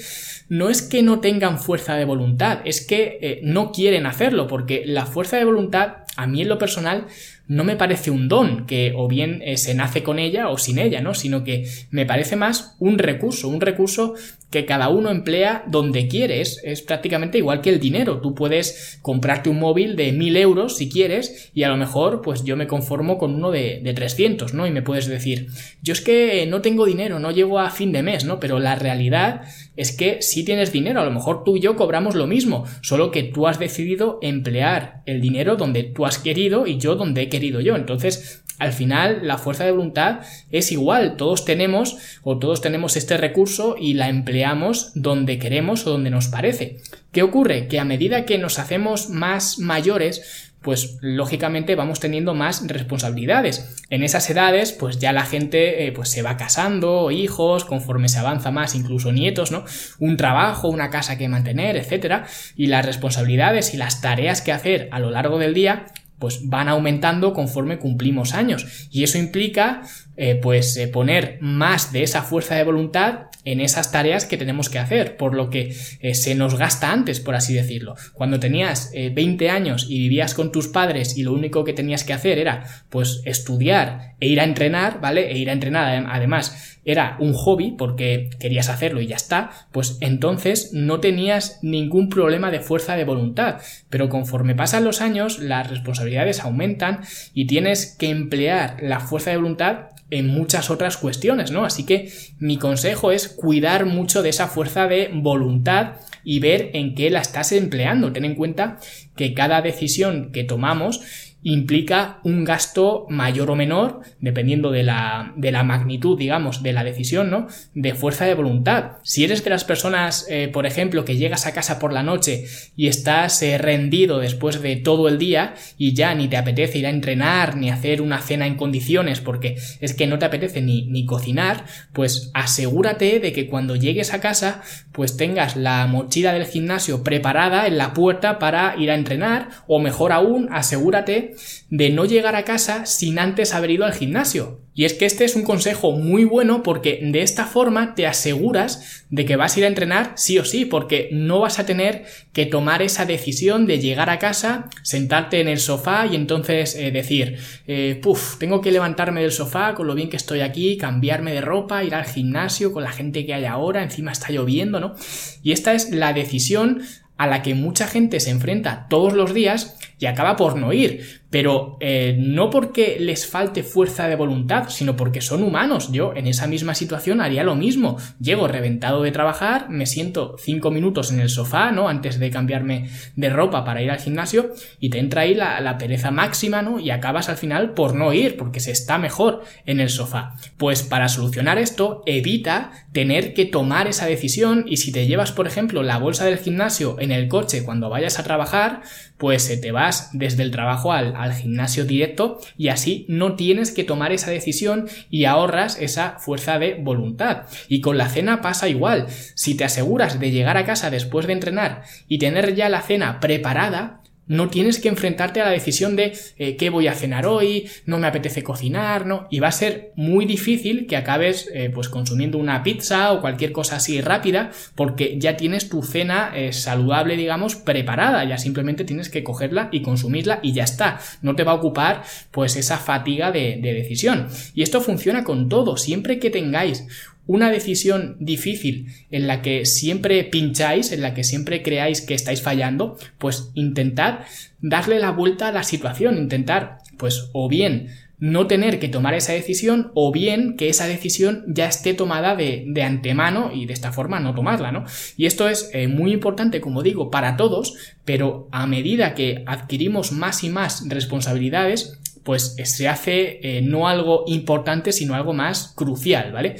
no 0.49 0.69
es 0.69 0.81
que 0.81 1.01
no 1.01 1.19
tengan 1.19 1.59
fuerza 1.59 1.95
de 1.95 2.05
voluntad, 2.05 2.59
es 2.65 2.85
que 2.85 3.19
eh, 3.21 3.39
no 3.43 3.71
quieren 3.71 4.05
hacerlo, 4.05 4.47
porque 4.47 4.83
la 4.85 5.05
fuerza 5.05 5.37
de 5.37 5.45
voluntad, 5.45 5.97
a 6.15 6.27
mí 6.27 6.41
en 6.41 6.49
lo 6.49 6.57
personal, 6.57 7.07
no 7.49 7.63
me 7.63 7.75
parece 7.75 8.11
un 8.11 8.27
don, 8.27 8.67
que 8.67 8.93
o 8.95 9.07
bien 9.07 9.41
eh, 9.43 9.57
se 9.57 9.73
nace 9.73 10.03
con 10.03 10.19
ella 10.19 10.49
o 10.49 10.59
sin 10.59 10.77
ella, 10.77 11.01
¿no? 11.01 11.15
Sino 11.15 11.43
que 11.43 11.65
me 11.89 12.05
parece 12.05 12.35
más 12.35 12.75
un 12.77 12.99
recurso, 12.99 13.49
un 13.49 13.59
recurso 13.59 14.13
que 14.51 14.65
cada 14.65 14.89
uno 14.89 15.09
emplea 15.09 15.63
donde 15.67 16.07
quieres. 16.07 16.61
Es 16.63 16.83
prácticamente 16.83 17.39
igual 17.39 17.61
que 17.61 17.71
el 17.71 17.79
dinero. 17.79 18.21
Tú 18.21 18.35
puedes 18.35 18.99
comprarte 19.01 19.49
un 19.49 19.59
móvil 19.59 19.95
de 19.95 20.11
mil 20.11 20.37
euros 20.37 20.77
si 20.77 20.89
quieres 20.89 21.49
y 21.55 21.63
a 21.63 21.69
lo 21.69 21.77
mejor 21.77 22.21
pues 22.21 22.43
yo 22.43 22.55
me 22.55 22.67
conformo 22.67 23.17
con 23.17 23.33
uno 23.33 23.49
de, 23.49 23.81
de 23.83 23.93
300, 23.95 24.53
¿no? 24.53 24.67
Y 24.67 24.71
me 24.71 24.83
puedes 24.83 25.07
decir, 25.07 25.47
yo 25.81 25.93
es 25.93 26.01
que 26.01 26.45
no 26.45 26.61
tengo 26.61 26.85
dinero, 26.85 27.17
no 27.17 27.31
llego 27.31 27.57
a 27.57 27.71
fin 27.71 27.91
de 27.91 28.03
mes, 28.03 28.25
¿no? 28.25 28.39
Pero 28.39 28.59
la 28.59 28.75
realidad 28.75 29.41
es 29.75 29.91
que 29.91 30.21
si 30.21 30.45
tienes 30.45 30.71
dinero, 30.71 31.01
a 31.01 31.05
lo 31.05 31.11
mejor 31.11 31.43
tú 31.43 31.57
y 31.57 31.61
yo 31.61 31.75
cobramos 31.75 32.13
lo 32.13 32.27
mismo, 32.27 32.65
solo 32.81 33.09
que 33.09 33.23
tú 33.23 33.47
has 33.47 33.57
decidido 33.57 34.19
emplear 34.21 35.01
el 35.07 35.19
dinero 35.19 35.55
donde 35.55 35.83
tú 35.83 36.05
has 36.05 36.19
querido 36.19 36.67
y 36.67 36.77
yo 36.77 36.93
donde 36.95 37.23
he 37.23 37.29
querido 37.29 37.38
Entonces, 37.75 38.43
al 38.59 38.73
final, 38.73 39.21
la 39.23 39.37
fuerza 39.37 39.63
de 39.63 39.71
voluntad 39.71 40.19
es 40.51 40.71
igual, 40.73 41.15
todos 41.15 41.45
tenemos 41.45 41.97
o 42.23 42.39
todos 42.39 42.61
tenemos 42.61 42.97
este 42.97 43.15
recurso 43.15 43.75
y 43.79 43.93
la 43.93 44.09
empleamos 44.09 44.91
donde 44.95 45.39
queremos 45.39 45.87
o 45.87 45.91
donde 45.91 46.09
nos 46.09 46.27
parece. 46.27 46.77
¿Qué 47.13 47.23
ocurre? 47.23 47.67
Que 47.67 47.79
a 47.79 47.85
medida 47.85 48.25
que 48.25 48.37
nos 48.37 48.59
hacemos 48.59 49.09
más 49.09 49.59
mayores, 49.59 50.49
pues 50.61 50.97
lógicamente 50.99 51.75
vamos 51.75 52.01
teniendo 52.01 52.33
más 52.33 52.67
responsabilidades. 52.67 53.77
En 53.89 54.03
esas 54.03 54.29
edades, 54.29 54.73
pues 54.73 54.99
ya 54.99 55.13
la 55.13 55.25
gente 55.25 55.87
eh, 55.87 55.93
pues 55.93 56.09
se 56.09 56.21
va 56.21 56.35
casando, 56.35 57.11
hijos, 57.11 57.63
conforme 57.63 58.09
se 58.09 58.19
avanza 58.19 58.51
más, 58.51 58.75
incluso 58.75 59.13
nietos, 59.13 59.51
¿no? 59.51 59.63
Un 59.99 60.17
trabajo, 60.17 60.67
una 60.67 60.89
casa 60.89 61.17
que 61.17 61.29
mantener, 61.29 61.77
etcétera, 61.77 62.27
y 62.57 62.67
las 62.67 62.85
responsabilidades 62.85 63.73
y 63.73 63.77
las 63.77 64.01
tareas 64.01 64.41
que 64.41 64.51
hacer 64.51 64.89
a 64.91 64.99
lo 64.99 65.11
largo 65.11 65.39
del 65.39 65.53
día 65.53 65.85
pues 66.19 66.47
van 66.47 66.67
aumentando 66.67 67.33
conforme 67.33 67.79
cumplimos 67.79 68.33
años. 68.33 68.87
Y 68.91 69.03
eso 69.03 69.17
implica 69.17 69.81
eh, 70.17 70.35
pues 70.35 70.75
eh, 70.77 70.87
poner 70.87 71.37
más 71.41 71.91
de 71.91 72.03
esa 72.03 72.21
fuerza 72.21 72.55
de 72.55 72.63
voluntad 72.63 73.28
en 73.45 73.61
esas 73.61 73.91
tareas 73.91 74.25
que 74.25 74.37
tenemos 74.37 74.69
que 74.69 74.79
hacer, 74.79 75.17
por 75.17 75.33
lo 75.33 75.49
que 75.49 75.75
eh, 76.01 76.13
se 76.13 76.35
nos 76.35 76.55
gasta 76.55 76.91
antes, 76.91 77.19
por 77.19 77.35
así 77.35 77.53
decirlo. 77.53 77.95
Cuando 78.13 78.39
tenías 78.39 78.91
20 78.93 79.45
eh, 79.45 79.49
años 79.49 79.85
y 79.89 79.99
vivías 79.99 80.33
con 80.33 80.51
tus 80.51 80.67
padres 80.67 81.17
y 81.17 81.23
lo 81.23 81.33
único 81.33 81.63
que 81.63 81.73
tenías 81.73 82.03
que 82.03 82.13
hacer 82.13 82.37
era 82.37 82.65
pues 82.89 83.21
estudiar 83.25 84.15
e 84.19 84.27
ir 84.27 84.39
a 84.39 84.43
entrenar, 84.43 84.99
¿vale? 85.01 85.31
E 85.31 85.37
ir 85.37 85.49
a 85.49 85.53
entrenar 85.53 86.05
además 86.09 86.77
era 86.85 87.17
un 87.19 87.33
hobby 87.33 87.75
porque 87.77 88.29
querías 88.39 88.69
hacerlo 88.69 88.99
y 88.99 89.07
ya 89.07 89.15
está, 89.15 89.51
pues 89.71 89.97
entonces 90.01 90.71
no 90.73 90.99
tenías 90.99 91.59
ningún 91.61 92.09
problema 92.09 92.51
de 92.51 92.61
fuerza 92.61 92.95
de 92.95 93.05
voluntad. 93.05 93.61
Pero 93.89 94.09
conforme 94.09 94.55
pasan 94.55 94.85
los 94.85 95.01
años, 95.01 95.39
las 95.39 95.69
responsabilidades 95.69 96.39
aumentan 96.39 97.01
y 97.33 97.45
tienes 97.45 97.95
que 97.97 98.09
emplear 98.09 98.77
la 98.81 98.99
fuerza 99.01 99.29
de 99.29 99.37
voluntad 99.37 99.89
en 100.11 100.27
muchas 100.27 100.69
otras 100.69 100.97
cuestiones, 100.97 101.51
¿no? 101.51 101.65
Así 101.65 101.85
que 101.85 102.11
mi 102.39 102.57
consejo 102.57 103.11
es 103.11 103.27
cuidar 103.27 103.85
mucho 103.85 104.21
de 104.21 104.29
esa 104.29 104.47
fuerza 104.47 104.87
de 104.87 105.09
voluntad 105.13 105.93
y 106.23 106.39
ver 106.39 106.71
en 106.73 106.95
qué 106.95 107.09
la 107.09 107.21
estás 107.21 107.51
empleando. 107.51 108.11
Ten 108.11 108.25
en 108.25 108.35
cuenta 108.35 108.79
que 109.15 109.33
cada 109.33 109.61
decisión 109.61 110.31
que 110.31 110.43
tomamos 110.43 111.01
implica 111.41 112.19
un 112.23 112.43
gasto 112.43 113.05
mayor 113.09 113.49
o 113.51 113.55
menor, 113.55 114.01
dependiendo 114.19 114.71
de 114.71 114.83
la, 114.83 115.33
de 115.37 115.51
la 115.51 115.63
magnitud, 115.63 116.17
digamos, 116.17 116.63
de 116.63 116.73
la 116.73 116.83
decisión, 116.83 117.29
¿no? 117.29 117.47
De 117.73 117.93
fuerza 117.93 118.25
de 118.25 118.33
voluntad. 118.33 118.97
Si 119.03 119.23
eres 119.23 119.43
de 119.43 119.49
las 119.49 119.63
personas, 119.63 120.25
eh, 120.29 120.49
por 120.51 120.65
ejemplo, 120.65 121.05
que 121.05 121.17
llegas 121.17 121.45
a 121.45 121.53
casa 121.53 121.79
por 121.79 121.93
la 121.93 122.03
noche 122.03 122.45
y 122.75 122.87
estás 122.87 123.41
eh, 123.41 123.57
rendido 123.57 124.19
después 124.19 124.61
de 124.61 124.75
todo 124.75 125.07
el 125.07 125.17
día 125.17 125.53
y 125.77 125.93
ya 125.93 126.13
ni 126.13 126.27
te 126.27 126.37
apetece 126.37 126.79
ir 126.79 126.87
a 126.87 126.89
entrenar 126.89 127.55
ni 127.55 127.69
hacer 127.69 128.01
una 128.01 128.19
cena 128.21 128.45
en 128.45 128.55
condiciones 128.55 129.21
porque 129.21 129.57
es 129.79 129.93
que 129.93 130.07
no 130.07 130.19
te 130.19 130.25
apetece 130.25 130.61
ni, 130.61 130.87
ni 130.87 131.05
cocinar, 131.05 131.65
pues 131.93 132.31
asegúrate 132.33 133.19
de 133.19 133.31
que 133.31 133.47
cuando 133.47 133.75
llegues 133.75 134.13
a 134.13 134.19
casa, 134.19 134.61
pues 134.91 135.15
tengas 135.15 135.55
la 135.55 135.87
mochila 135.87 136.33
del 136.33 136.45
gimnasio 136.45 137.03
preparada 137.03 137.67
en 137.67 137.77
la 137.77 137.93
puerta 137.93 138.39
para 138.39 138.75
ir 138.77 138.91
a 138.91 138.95
entrenar 138.95 139.49
o 139.67 139.79
mejor 139.79 140.11
aún, 140.11 140.49
asegúrate 140.51 141.28
de 141.69 141.89
no 141.89 142.05
llegar 142.05 142.35
a 142.35 142.45
casa 142.45 142.85
sin 142.85 143.19
antes 143.19 143.53
haber 143.53 143.71
ido 143.71 143.85
al 143.85 143.93
gimnasio. 143.93 144.61
Y 144.79 144.85
es 144.85 144.93
que 144.93 145.05
este 145.05 145.25
es 145.25 145.35
un 145.35 145.43
consejo 145.43 145.91
muy 145.91 146.23
bueno 146.23 146.63
porque 146.63 147.01
de 147.03 147.21
esta 147.21 147.45
forma 147.45 147.95
te 147.95 148.07
aseguras 148.07 149.05
de 149.09 149.25
que 149.25 149.35
vas 149.35 149.55
a 149.55 149.59
ir 149.59 149.65
a 149.65 149.67
entrenar 149.67 150.13
sí 150.15 150.39
o 150.39 150.45
sí, 150.45 150.63
porque 150.63 151.09
no 151.11 151.41
vas 151.41 151.59
a 151.59 151.65
tener 151.65 152.05
que 152.31 152.45
tomar 152.45 152.81
esa 152.81 153.05
decisión 153.05 153.65
de 153.65 153.79
llegar 153.79 154.09
a 154.09 154.19
casa, 154.19 154.69
sentarte 154.83 155.41
en 155.41 155.49
el 155.49 155.59
sofá 155.59 156.05
y 156.05 156.15
entonces 156.15 156.75
eh, 156.75 156.91
decir, 156.91 157.39
eh, 157.67 157.99
puf, 158.01 158.37
tengo 158.37 158.61
que 158.61 158.71
levantarme 158.71 159.21
del 159.21 159.33
sofá 159.33 159.75
con 159.75 159.85
lo 159.85 159.95
bien 159.95 160.09
que 160.09 160.15
estoy 160.15 160.39
aquí, 160.39 160.77
cambiarme 160.77 161.33
de 161.33 161.41
ropa, 161.41 161.83
ir 161.83 161.93
al 161.93 162.05
gimnasio 162.05 162.71
con 162.71 162.83
la 162.83 162.93
gente 162.93 163.25
que 163.25 163.33
hay 163.33 163.43
ahora, 163.43 163.83
encima 163.83 164.13
está 164.13 164.31
lloviendo, 164.31 164.79
¿no? 164.79 164.95
Y 165.43 165.51
esta 165.51 165.73
es 165.73 165.91
la 165.91 166.13
decisión 166.13 166.83
a 167.17 167.27
la 167.27 167.41
que 167.41 167.53
mucha 167.53 167.85
gente 167.85 168.21
se 168.21 168.29
enfrenta 168.29 168.87
todos 168.89 169.13
los 169.13 169.33
días 169.33 169.77
y 169.99 170.05
acaba 170.05 170.35
por 170.35 170.57
no 170.57 170.73
ir. 170.73 171.19
Pero 171.29 171.77
eh, 171.79 172.15
no 172.17 172.49
porque 172.49 172.97
les 172.99 173.27
falte 173.27 173.61
fuerza 173.61 174.07
de 174.07 174.15
voluntad, 174.15 174.69
sino 174.69 174.95
porque 174.95 175.21
son 175.21 175.43
humanos. 175.43 175.91
Yo 175.91 176.13
en 176.15 176.25
esa 176.25 176.47
misma 176.47 176.73
situación 176.73 177.21
haría 177.21 177.43
lo 177.43 177.55
mismo. 177.55 177.97
Llego 178.19 178.47
reventado 178.47 179.03
de 179.03 179.11
trabajar, 179.11 179.69
me 179.69 179.85
siento 179.85 180.37
cinco 180.39 180.71
minutos 180.71 181.11
en 181.11 181.19
el 181.19 181.29
sofá, 181.29 181.71
¿no? 181.71 181.87
Antes 181.87 182.17
de 182.17 182.31
cambiarme 182.31 182.89
de 183.15 183.29
ropa 183.29 183.63
para 183.63 183.83
ir 183.83 183.91
al 183.91 183.99
gimnasio 183.99 184.53
y 184.79 184.89
te 184.89 184.97
entra 184.97 185.21
ahí 185.21 185.35
la, 185.35 185.59
la 185.61 185.77
pereza 185.77 186.09
máxima, 186.09 186.63
¿no? 186.63 186.79
Y 186.79 186.89
acabas 186.89 187.29
al 187.29 187.37
final 187.37 187.73
por 187.75 187.93
no 187.93 188.11
ir, 188.11 188.35
porque 188.35 188.59
se 188.59 188.71
está 188.71 188.97
mejor 188.97 189.43
en 189.67 189.79
el 189.81 189.89
sofá. 189.89 190.35
Pues 190.57 190.81
para 190.81 191.09
solucionar 191.09 191.59
esto, 191.59 192.01
evita 192.07 192.71
tener 192.91 193.35
que 193.35 193.45
tomar 193.45 193.87
esa 193.87 194.07
decisión 194.07 194.65
y 194.67 194.77
si 194.77 194.91
te 194.91 195.05
llevas, 195.05 195.31
por 195.31 195.45
ejemplo, 195.45 195.83
la 195.83 195.99
bolsa 195.99 196.25
del 196.25 196.39
gimnasio 196.39 196.95
en 196.99 197.11
el 197.11 197.27
coche 197.27 197.63
cuando 197.63 197.89
vayas 197.89 198.17
a 198.17 198.23
trabajar, 198.23 198.81
pues 199.17 199.43
se 199.43 199.57
te 199.57 199.71
desde 200.13 200.43
el 200.43 200.51
trabajo 200.51 200.91
al, 200.91 201.15
al 201.15 201.33
gimnasio 201.33 201.85
directo 201.85 202.39
y 202.57 202.69
así 202.69 203.05
no 203.07 203.35
tienes 203.35 203.71
que 203.71 203.83
tomar 203.83 204.11
esa 204.11 204.31
decisión 204.31 204.87
y 205.09 205.25
ahorras 205.25 205.77
esa 205.79 206.17
fuerza 206.19 206.59
de 206.59 206.75
voluntad. 206.75 207.43
Y 207.67 207.81
con 207.81 207.97
la 207.97 208.09
cena 208.09 208.41
pasa 208.41 208.67
igual. 208.67 209.07
Si 209.35 209.55
te 209.55 209.63
aseguras 209.63 210.19
de 210.19 210.31
llegar 210.31 210.57
a 210.57 210.65
casa 210.65 210.89
después 210.89 211.27
de 211.27 211.33
entrenar 211.33 211.83
y 212.07 212.19
tener 212.19 212.55
ya 212.55 212.69
la 212.69 212.81
cena 212.81 213.19
preparada, 213.19 213.98
no 214.29 214.49
tienes 214.49 214.79
que 214.79 214.87
enfrentarte 214.87 215.41
a 215.41 215.45
la 215.45 215.51
decisión 215.51 215.97
de 215.97 216.13
eh, 216.37 216.55
qué 216.55 216.69
voy 216.69 216.87
a 216.87 216.93
cenar 216.93 217.25
hoy, 217.25 217.67
no 217.85 217.97
me 217.97 218.07
apetece 218.07 218.43
cocinar, 218.43 219.05
¿no? 219.05 219.27
Y 219.29 219.39
va 219.39 219.49
a 219.49 219.51
ser 219.51 219.91
muy 219.95 220.25
difícil 220.25 220.85
que 220.87 220.95
acabes 220.95 221.49
eh, 221.53 221.71
pues 221.73 221.89
consumiendo 221.89 222.37
una 222.37 222.61
pizza 222.63 223.11
o 223.11 223.21
cualquier 223.21 223.51
cosa 223.51 223.77
así 223.77 223.99
rápida 224.01 224.51
porque 224.75 225.17
ya 225.17 225.35
tienes 225.35 225.67
tu 225.67 225.81
cena 225.81 226.31
eh, 226.35 226.53
saludable, 226.53 227.17
digamos, 227.17 227.55
preparada. 227.55 228.23
Ya 228.23 228.37
simplemente 228.37 228.85
tienes 228.85 229.09
que 229.09 229.23
cogerla 229.23 229.69
y 229.71 229.81
consumirla 229.81 230.39
y 230.43 230.53
ya 230.53 230.63
está. 230.63 230.99
No 231.23 231.35
te 231.35 231.43
va 231.43 231.53
a 231.53 231.55
ocupar 231.55 232.03
pues 232.29 232.55
esa 232.55 232.77
fatiga 232.77 233.31
de, 233.31 233.57
de 233.59 233.73
decisión. 233.73 234.27
Y 234.53 234.61
esto 234.61 234.79
funciona 234.79 235.23
con 235.23 235.49
todo. 235.49 235.75
Siempre 235.75 236.19
que 236.19 236.29
tengáis 236.29 236.85
una 237.29 237.51
decisión 237.51 238.17
difícil 238.19 238.87
en 239.11 239.27
la 239.27 239.43
que 239.43 239.67
siempre 239.67 240.23
pincháis, 240.23 240.91
en 240.91 241.03
la 241.03 241.13
que 241.13 241.23
siempre 241.23 241.61
creáis 241.61 242.01
que 242.01 242.15
estáis 242.15 242.41
fallando, 242.41 242.97
pues 243.19 243.51
intentad 243.53 244.21
darle 244.61 244.97
la 244.97 245.11
vuelta 245.11 245.49
a 245.49 245.51
la 245.51 245.61
situación, 245.61 246.17
intentar, 246.17 246.79
pues, 246.97 247.29
o 247.33 247.47
bien 247.47 247.89
no 248.17 248.47
tener 248.47 248.79
que 248.79 248.87
tomar 248.87 249.13
esa 249.13 249.33
decisión 249.33 249.91
o 249.93 250.11
bien 250.11 250.57
que 250.57 250.69
esa 250.69 250.87
decisión 250.87 251.45
ya 251.47 251.67
esté 251.67 251.93
tomada 251.93 252.35
de, 252.35 252.63
de 252.65 252.81
antemano 252.81 253.51
y 253.53 253.67
de 253.67 253.73
esta 253.73 253.91
forma 253.91 254.19
no 254.19 254.33
tomarla, 254.33 254.71
¿no? 254.71 254.85
Y 255.15 255.27
esto 255.27 255.47
es 255.47 255.69
eh, 255.73 255.87
muy 255.87 256.11
importante, 256.11 256.59
como 256.59 256.81
digo, 256.81 257.11
para 257.11 257.37
todos, 257.37 257.75
pero 258.05 258.49
a 258.51 258.65
medida 258.65 259.13
que 259.13 259.43
adquirimos 259.45 260.11
más 260.11 260.43
y 260.43 260.49
más 260.49 260.83
responsabilidades, 260.89 261.99
pues 262.23 262.55
se 262.63 262.87
hace 262.87 263.39
eh, 263.43 263.61
no 263.61 263.87
algo 263.87 264.23
importante, 264.25 264.93
sino 264.93 265.13
algo 265.13 265.33
más 265.33 265.73
crucial, 265.75 266.31
¿vale? 266.31 266.57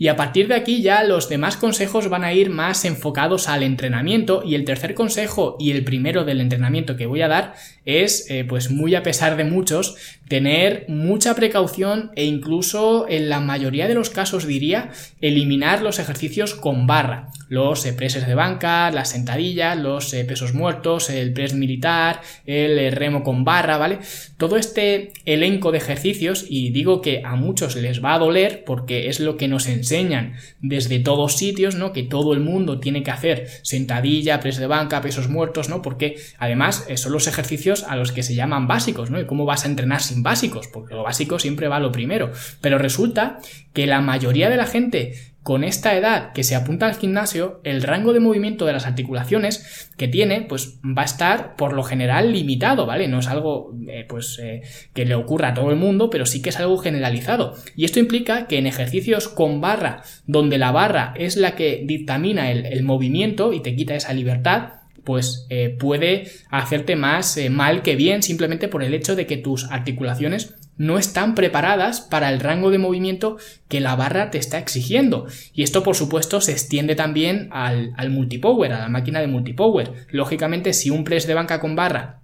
Y 0.00 0.06
a 0.06 0.14
partir 0.14 0.46
de 0.46 0.54
aquí 0.54 0.80
ya 0.80 1.02
los 1.02 1.28
demás 1.28 1.56
consejos 1.56 2.08
van 2.08 2.22
a 2.22 2.32
ir 2.32 2.50
más 2.50 2.84
enfocados 2.84 3.48
al 3.48 3.64
entrenamiento 3.64 4.42
y 4.44 4.54
el 4.54 4.64
tercer 4.64 4.94
consejo 4.94 5.56
y 5.58 5.72
el 5.72 5.82
primero 5.82 6.24
del 6.24 6.40
entrenamiento 6.40 6.96
que 6.96 7.06
voy 7.06 7.22
a 7.22 7.28
dar 7.28 7.54
es, 7.84 8.30
eh, 8.30 8.44
pues 8.44 8.70
muy 8.70 8.94
a 8.94 9.02
pesar 9.02 9.36
de 9.36 9.42
muchos, 9.42 9.96
tener 10.28 10.84
mucha 10.88 11.34
precaución 11.34 12.12
e 12.14 12.24
incluso 12.24 13.06
en 13.08 13.28
la 13.28 13.40
mayoría 13.40 13.88
de 13.88 13.94
los 13.94 14.10
casos 14.10 14.46
diría 14.46 14.90
eliminar 15.20 15.82
los 15.82 15.98
ejercicios 15.98 16.54
con 16.54 16.86
barra, 16.86 17.30
los 17.48 17.84
eh, 17.86 17.92
preses 17.92 18.26
de 18.26 18.34
banca, 18.34 18.90
las 18.90 19.10
sentadillas, 19.10 19.76
los 19.76 20.12
eh, 20.14 20.24
pesos 20.24 20.54
muertos, 20.54 21.10
el 21.10 21.32
press 21.32 21.54
militar, 21.54 22.20
el 22.46 22.92
remo 22.92 23.22
con 23.22 23.44
barra, 23.44 23.78
¿vale? 23.78 23.98
Todo 24.36 24.56
este 24.56 25.12
elenco 25.24 25.72
de 25.72 25.78
ejercicios 25.78 26.46
y 26.48 26.70
digo 26.70 27.00
que 27.00 27.22
a 27.24 27.36
muchos 27.36 27.74
les 27.74 28.04
va 28.04 28.14
a 28.14 28.18
doler 28.18 28.64
porque 28.64 29.08
es 29.08 29.18
lo 29.18 29.36
que 29.36 29.48
nos 29.48 29.66
enseña 29.66 29.88
enseñan 29.88 30.34
desde 30.60 30.98
todos 30.98 31.36
sitios, 31.36 31.74
¿no? 31.74 31.92
Que 31.92 32.02
todo 32.02 32.32
el 32.32 32.40
mundo 32.40 32.78
tiene 32.80 33.02
que 33.02 33.10
hacer 33.10 33.48
sentadilla, 33.62 34.40
press 34.40 34.58
de 34.58 34.66
banca, 34.66 35.00
pesos 35.00 35.28
muertos, 35.28 35.68
¿no? 35.68 35.82
Porque 35.82 36.16
además 36.38 36.86
eh, 36.88 36.96
son 36.96 37.12
los 37.12 37.26
ejercicios 37.26 37.84
a 37.84 37.96
los 37.96 38.12
que 38.12 38.22
se 38.22 38.34
llaman 38.34 38.66
básicos, 38.66 39.10
¿no? 39.10 39.20
¿Y 39.20 39.26
cómo 39.26 39.44
vas 39.44 39.64
a 39.64 39.68
entrenar 39.68 40.02
sin 40.02 40.22
básicos? 40.22 40.68
Porque 40.68 40.94
lo 40.94 41.02
básico 41.02 41.38
siempre 41.38 41.68
va 41.68 41.80
lo 41.80 41.92
primero. 41.92 42.30
Pero 42.60 42.78
resulta 42.78 43.38
que 43.72 43.86
la 43.86 44.00
mayoría 44.00 44.50
de 44.50 44.56
la 44.56 44.66
gente 44.66 45.14
con 45.48 45.64
esta 45.64 45.96
edad 45.96 46.34
que 46.34 46.44
se 46.44 46.54
apunta 46.54 46.84
al 46.84 46.96
gimnasio, 46.96 47.62
el 47.64 47.82
rango 47.82 48.12
de 48.12 48.20
movimiento 48.20 48.66
de 48.66 48.74
las 48.74 48.84
articulaciones 48.84 49.88
que 49.96 50.06
tiene, 50.06 50.42
pues 50.42 50.78
va 50.84 51.00
a 51.00 51.04
estar 51.06 51.56
por 51.56 51.72
lo 51.72 51.84
general 51.84 52.34
limitado, 52.34 52.84
¿vale? 52.84 53.08
No 53.08 53.20
es 53.20 53.28
algo 53.28 53.74
eh, 53.88 54.04
pues 54.06 54.38
eh, 54.42 54.60
que 54.92 55.06
le 55.06 55.14
ocurra 55.14 55.48
a 55.48 55.54
todo 55.54 55.70
el 55.70 55.76
mundo, 55.76 56.10
pero 56.10 56.26
sí 56.26 56.42
que 56.42 56.50
es 56.50 56.58
algo 56.58 56.76
generalizado. 56.76 57.54
Y 57.76 57.86
esto 57.86 57.98
implica 57.98 58.46
que 58.46 58.58
en 58.58 58.66
ejercicios 58.66 59.26
con 59.26 59.62
barra, 59.62 60.02
donde 60.26 60.58
la 60.58 60.70
barra 60.70 61.14
es 61.16 61.38
la 61.38 61.54
que 61.54 61.82
dictamina 61.82 62.50
el, 62.50 62.82
movimiento 62.82 63.54
y 63.54 63.60
te 63.60 63.74
quita 63.74 63.94
esa 63.94 64.12
libertad, 64.12 64.72
pues 65.02 65.46
eh, 65.48 65.74
puede 65.78 66.30
hacerte 66.50 66.94
más 66.94 67.38
mal 67.48 67.80
que 67.80 67.96
bien 67.96 68.22
simplemente 68.22 68.68
por 68.68 68.82
el 68.82 68.92
hecho 68.92 69.16
de 69.16 69.26
que 69.26 69.38
tus 69.38 69.64
articulaciones 69.70 70.58
no 70.78 70.96
están 70.96 71.34
preparadas 71.34 72.00
para 72.00 72.30
el 72.30 72.40
rango 72.40 72.70
de 72.70 72.78
movimiento 72.78 73.36
que 73.68 73.80
la 73.80 73.96
barra 73.96 74.30
te 74.30 74.38
está 74.38 74.58
exigiendo. 74.58 75.26
Y 75.52 75.64
esto, 75.64 75.82
por 75.82 75.96
supuesto, 75.96 76.40
se 76.40 76.52
extiende 76.52 76.94
también 76.94 77.48
al, 77.50 77.92
al 77.96 78.10
multipower, 78.10 78.72
a 78.72 78.78
la 78.78 78.88
máquina 78.88 79.20
de 79.20 79.26
multipower. 79.26 79.92
Lógicamente, 80.10 80.72
si 80.72 80.90
un 80.90 81.04
press 81.04 81.26
de 81.26 81.34
banca 81.34 81.60
con 81.60 81.76
barra 81.76 82.20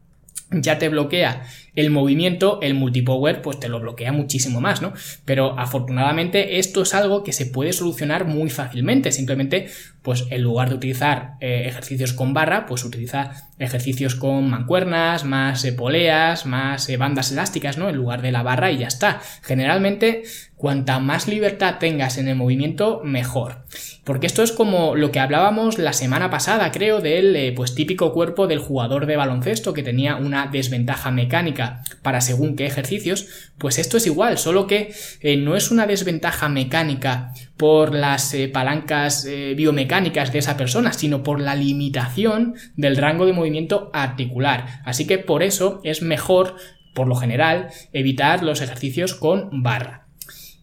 ya 0.51 0.79
te 0.79 0.89
bloquea 0.89 1.43
el 1.75 1.91
movimiento, 1.91 2.61
el 2.63 2.75
multipower, 2.75 3.43
pues 3.43 3.59
te 3.59 3.69
lo 3.69 3.81
bloquea 3.81 4.13
muchísimo 4.13 4.61
más, 4.61 4.81
¿no? 4.81 4.93
Pero 5.25 5.59
afortunadamente 5.59 6.59
esto 6.59 6.83
es 6.83 6.95
algo 6.95 7.25
que 7.25 7.33
se 7.33 7.47
puede 7.47 7.73
solucionar 7.73 8.27
muy 8.27 8.51
fácilmente. 8.51 9.11
Simplemente, 9.11 9.69
pues 10.05 10.27
en 10.29 10.43
lugar 10.43 10.69
de 10.69 10.75
utilizar 10.75 11.37
eh, 11.41 11.65
ejercicios 11.67 12.13
con 12.13 12.35
barra, 12.35 12.67
pues 12.67 12.85
utiliza 12.85 13.49
ejercicios 13.59 14.15
con 14.15 14.51
mancuernas, 14.51 15.25
más 15.25 15.65
eh, 15.65 15.73
poleas, 15.73 16.45
más 16.45 16.91
eh, 16.91 16.99
bandas 16.99 17.33
elásticas, 17.33 17.79
¿no? 17.79 17.89
En 17.89 17.97
lugar 17.97 18.21
de 18.21 18.31
la 18.31 18.43
barra 18.43 18.71
y 18.71 18.77
ya 18.77 18.87
está. 18.87 19.23
Generalmente, 19.41 20.25
cuanta 20.57 20.99
más 20.99 21.27
libertad 21.27 21.77
tengas 21.81 22.19
en 22.19 22.29
el 22.29 22.37
movimiento, 22.37 23.01
mejor. 23.03 23.65
Porque 24.05 24.27
esto 24.27 24.43
es 24.43 24.53
como 24.53 24.95
lo 24.95 25.11
que 25.11 25.21
hablábamos 25.21 25.79
la 25.79 25.95
semana 25.95 26.29
pasada, 26.29 26.71
creo, 26.71 27.01
del 27.01 27.55
pues 27.55 27.75
típico 27.75 28.13
cuerpo 28.13 28.47
del 28.47 28.59
jugador 28.59 29.07
de 29.07 29.17
baloncesto 29.17 29.73
que 29.73 29.83
tenía 29.83 30.17
una 30.17 30.49
desventaja 30.49 31.11
mecánica 31.11 31.83
para 32.03 32.21
según 32.21 32.57
qué 32.57 32.67
ejercicios, 32.67 33.27
pues 33.57 33.79
esto 33.79 33.97
es 33.97 34.07
igual, 34.07 34.37
solo 34.37 34.67
que 34.67 34.95
no 35.39 35.57
es 35.57 35.71
una 35.71 35.87
desventaja 35.87 36.51
mecánica 36.51 37.33
por 37.57 37.95
las 37.95 38.37
palancas 38.53 39.25
eh, 39.25 39.55
de 40.03 40.39
esa 40.39 40.57
persona, 40.57 40.93
sino 40.93 41.23
por 41.23 41.41
la 41.41 41.55
limitación 41.55 42.55
del 42.77 42.97
rango 42.97 43.27
de 43.27 43.33
movimiento 43.33 43.91
articular. 43.93 44.81
Así 44.85 45.07
que 45.07 45.19
por 45.19 45.43
eso 45.43 45.81
es 45.85 46.03
mejor, 46.03 46.57
por 46.95 47.07
lo 47.07 47.15
general, 47.15 47.69
evitar 47.93 48.43
los 48.43 48.61
ejercicios 48.61 49.15
con 49.15 49.63
barra. 49.63 50.04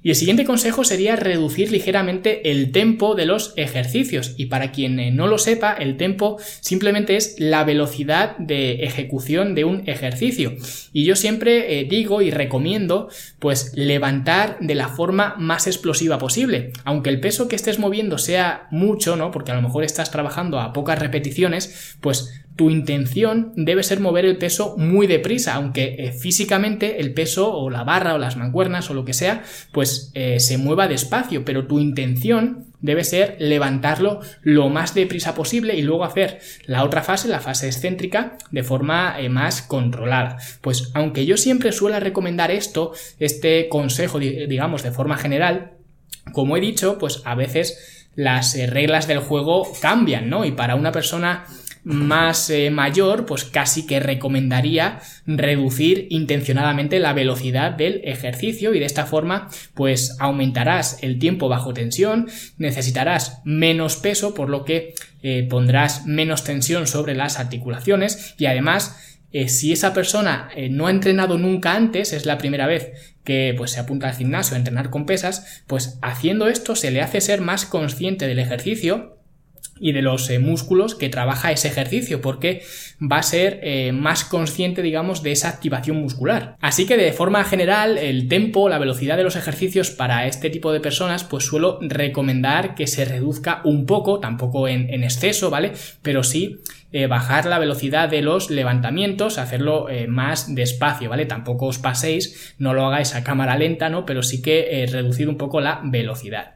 Y 0.04 0.10
el 0.10 0.16
siguiente 0.16 0.46
consejo 0.46 0.84
sería 0.84 1.16
reducir 1.16 1.72
ligeramente 1.72 2.52
el 2.52 2.72
tempo 2.72 3.14
de 3.14 3.28
los 3.28 3.54
ejercicios. 3.56 4.34
Y 4.36 4.48
para 4.48 4.72
quien 4.72 5.00
eh, 5.00 5.12
no 5.12 5.28
lo 5.28 5.38
sepa, 5.38 5.74
el 5.74 5.98
tempo 5.98 6.38
simplemente 6.60 7.18
es 7.18 7.36
la 7.38 7.64
velocidad 7.64 8.36
de 8.38 8.84
ejecución 8.84 9.54
de 9.54 9.64
un 9.64 9.88
ejercicio. 9.88 10.54
Y 10.92 11.06
yo 11.06 11.16
siempre 11.16 11.80
eh, 11.80 11.86
digo 11.86 12.24
y 12.24 12.32
recomiendo 12.32 13.10
pues 13.38 13.74
levantar 13.76 14.58
de 14.60 14.74
la 14.76 14.88
forma 14.88 15.36
más 15.38 15.68
explosiva 15.68 16.18
posible. 16.18 16.72
Aunque 16.84 17.12
el 17.12 17.20
peso 17.20 17.48
que 17.48 17.56
estés 17.56 17.78
moviendo 17.78 18.18
sea 18.18 18.68
mucho, 18.72 19.16
¿no? 19.16 19.30
Porque 19.30 19.52
a 19.52 19.56
lo 19.56 19.62
mejor 19.62 19.84
estás 19.84 20.10
trabajando 20.10 20.60
a 20.60 20.74
pocas 20.74 20.98
repeticiones, 20.98 21.96
pues 22.02 22.42
tu 22.56 22.70
intención 22.70 23.54
debe 23.56 23.84
ser 23.84 24.00
mover 24.00 24.26
el 24.26 24.38
peso 24.38 24.76
muy 24.78 25.08
deprisa, 25.08 25.56
aunque 25.56 25.96
eh, 25.98 26.12
físicamente 26.12 27.00
el 27.00 27.14
peso 27.14 27.54
o 27.54 27.70
la 27.70 27.84
barra 27.84 28.14
o 28.14 28.18
las 28.18 28.38
mancuernas 28.38 28.90
o 28.90 28.94
lo 28.94 29.06
que 29.06 29.14
sea, 29.14 29.44
pues 29.72 30.12
eh, 30.14 30.40
se 30.40 30.58
mueva 30.58 30.88
despacio, 30.88 31.46
pero 31.46 31.66
tu 31.66 31.80
intención 31.80 32.66
debe 32.82 33.04
ser 33.04 33.36
levantarlo 33.40 34.22
lo 34.42 34.70
más 34.70 34.94
deprisa 34.94 35.36
posible 35.36 35.76
y 35.76 35.82
luego 35.82 36.04
hacer 36.04 36.40
la 36.66 36.84
otra 36.84 37.04
fase, 37.04 37.28
la 37.28 37.40
fase 37.40 37.68
excéntrica, 37.68 38.38
de 38.52 38.64
forma 38.64 39.20
eh, 39.20 39.30
más 39.30 39.62
controlada. 39.62 40.38
Pues 40.62 40.92
aunque 40.94 41.26
yo 41.26 41.38
siempre 41.38 41.72
suelo 41.72 42.00
recomendar 42.00 42.52
esto, 42.52 42.92
este 43.20 43.70
consejo, 43.70 44.20
digamos, 44.20 44.84
de 44.84 44.92
forma 44.92 45.18
general, 45.18 45.74
como 46.34 46.58
he 46.58 46.62
dicho, 46.62 46.98
pues 46.98 47.22
a 47.26 47.36
veces 47.36 48.08
las 48.16 48.58
reglas 48.70 49.08
del 49.08 49.20
juego 49.20 49.66
cambian, 49.82 50.30
¿no? 50.30 50.44
Y 50.44 50.52
para 50.52 50.76
una 50.76 50.92
persona 50.92 51.46
más 51.84 52.50
eh, 52.50 52.70
mayor, 52.70 53.26
pues 53.26 53.44
casi 53.46 53.88
que 53.88 54.00
recomendaría 54.00 55.00
reducir 55.26 56.08
intencionadamente 56.10 57.00
la 57.00 57.14
velocidad 57.14 57.72
del 57.72 58.02
ejercicio 58.04 58.74
y 58.74 58.80
de 58.80 58.86
esta 58.86 59.06
forma 59.06 59.50
pues 59.74 60.16
aumentarás 60.20 61.02
el 61.02 61.18
tiempo 61.18 61.50
bajo 61.50 61.74
tensión, 61.74 62.28
necesitarás 62.58 63.42
menos 63.46 63.98
peso 63.98 64.34
por 64.34 64.50
lo 64.50 64.64
que 64.64 64.94
eh, 65.24 65.48
pondrás 65.50 66.06
menos 66.06 66.44
tensión 66.44 66.88
sobre 66.88 67.16
las 67.16 67.40
articulaciones 67.40 68.36
y 68.38 68.46
además 68.46 69.18
eh, 69.34 69.48
si 69.48 69.72
esa 69.72 69.94
persona 69.94 70.50
no 70.70 70.88
ha 70.88 70.92
entrenado 70.92 71.38
nunca 71.38 71.74
antes, 71.74 72.12
es 72.12 72.26
la 72.26 72.38
primera 72.38 72.68
vez 72.68 73.16
que 73.24 73.54
pues 73.58 73.72
se 73.72 73.80
apunta 73.80 74.10
al 74.10 74.16
gimnasio 74.16 74.56
a 74.56 74.58
entrenar 74.58 74.90
con 74.90 75.06
pesas, 75.06 75.64
pues 75.68 75.98
haciendo 76.02 76.48
esto 76.48 76.76
se 76.76 76.92
le 76.92 77.02
hace 77.02 77.22
ser 77.22 77.40
más 77.40 77.66
consciente 77.66 78.28
del 78.28 78.40
ejercicio 78.40 79.21
y 79.82 79.92
de 79.94 80.04
los 80.04 80.30
eh, 80.30 80.40
músculos 80.40 80.96
que 80.96 81.10
trabaja 81.10 81.52
ese 81.52 81.68
ejercicio, 81.68 82.22
porque 82.22 82.64
va 83.02 83.18
a 83.18 83.24
ser 83.24 83.60
eh, 83.64 83.92
más 83.92 84.24
consciente, 84.24 84.84
digamos, 84.84 85.24
de 85.24 85.32
esa 85.32 85.50
activación 85.50 85.98
muscular. 85.98 86.56
Así 86.62 86.86
que 86.86 86.98
de 86.98 87.12
forma 87.12 87.44
general, 87.44 87.98
el 87.98 88.28
tempo, 88.28 88.70
la 88.70 88.78
velocidad 88.78 89.18
de 89.18 89.24
los 89.24 89.36
ejercicios 89.36 89.90
para 89.90 90.28
este 90.28 90.52
tipo 90.52 90.72
de 90.72 90.80
personas, 90.80 91.24
pues 91.24 91.46
suelo 91.46 91.80
recomendar 91.82 92.76
que 92.76 92.86
se 92.86 93.06
reduzca 93.06 93.62
un 93.64 93.88
poco, 93.88 94.20
tampoco 94.20 94.68
en, 94.68 95.04
exceso, 95.04 95.50
¿vale? 95.50 95.72
Pero 96.04 96.24
sí 96.24 96.60
eh, 96.92 97.08
bajar 97.08 97.46
la 97.46 97.58
velocidad 97.58 98.08
de 98.08 98.22
los 98.22 98.52
levantamientos, 98.52 99.40
hacerlo 99.40 99.88
más 100.08 100.54
despacio, 100.54 101.10
¿vale? 101.10 101.26
Tampoco 101.26 101.66
os 101.66 101.80
paséis, 101.80 102.54
no 102.60 102.74
lo 102.74 102.86
hagáis 102.86 103.16
a 103.16 103.24
cámara 103.24 103.58
lenta, 103.58 103.90
¿no? 103.90 104.06
Pero 104.06 104.22
sí 104.22 104.42
que 104.44 104.86
reducir 104.92 105.28
un 105.28 105.38
poco 105.38 105.60
la 105.60 105.82
velocidad. 105.84 106.56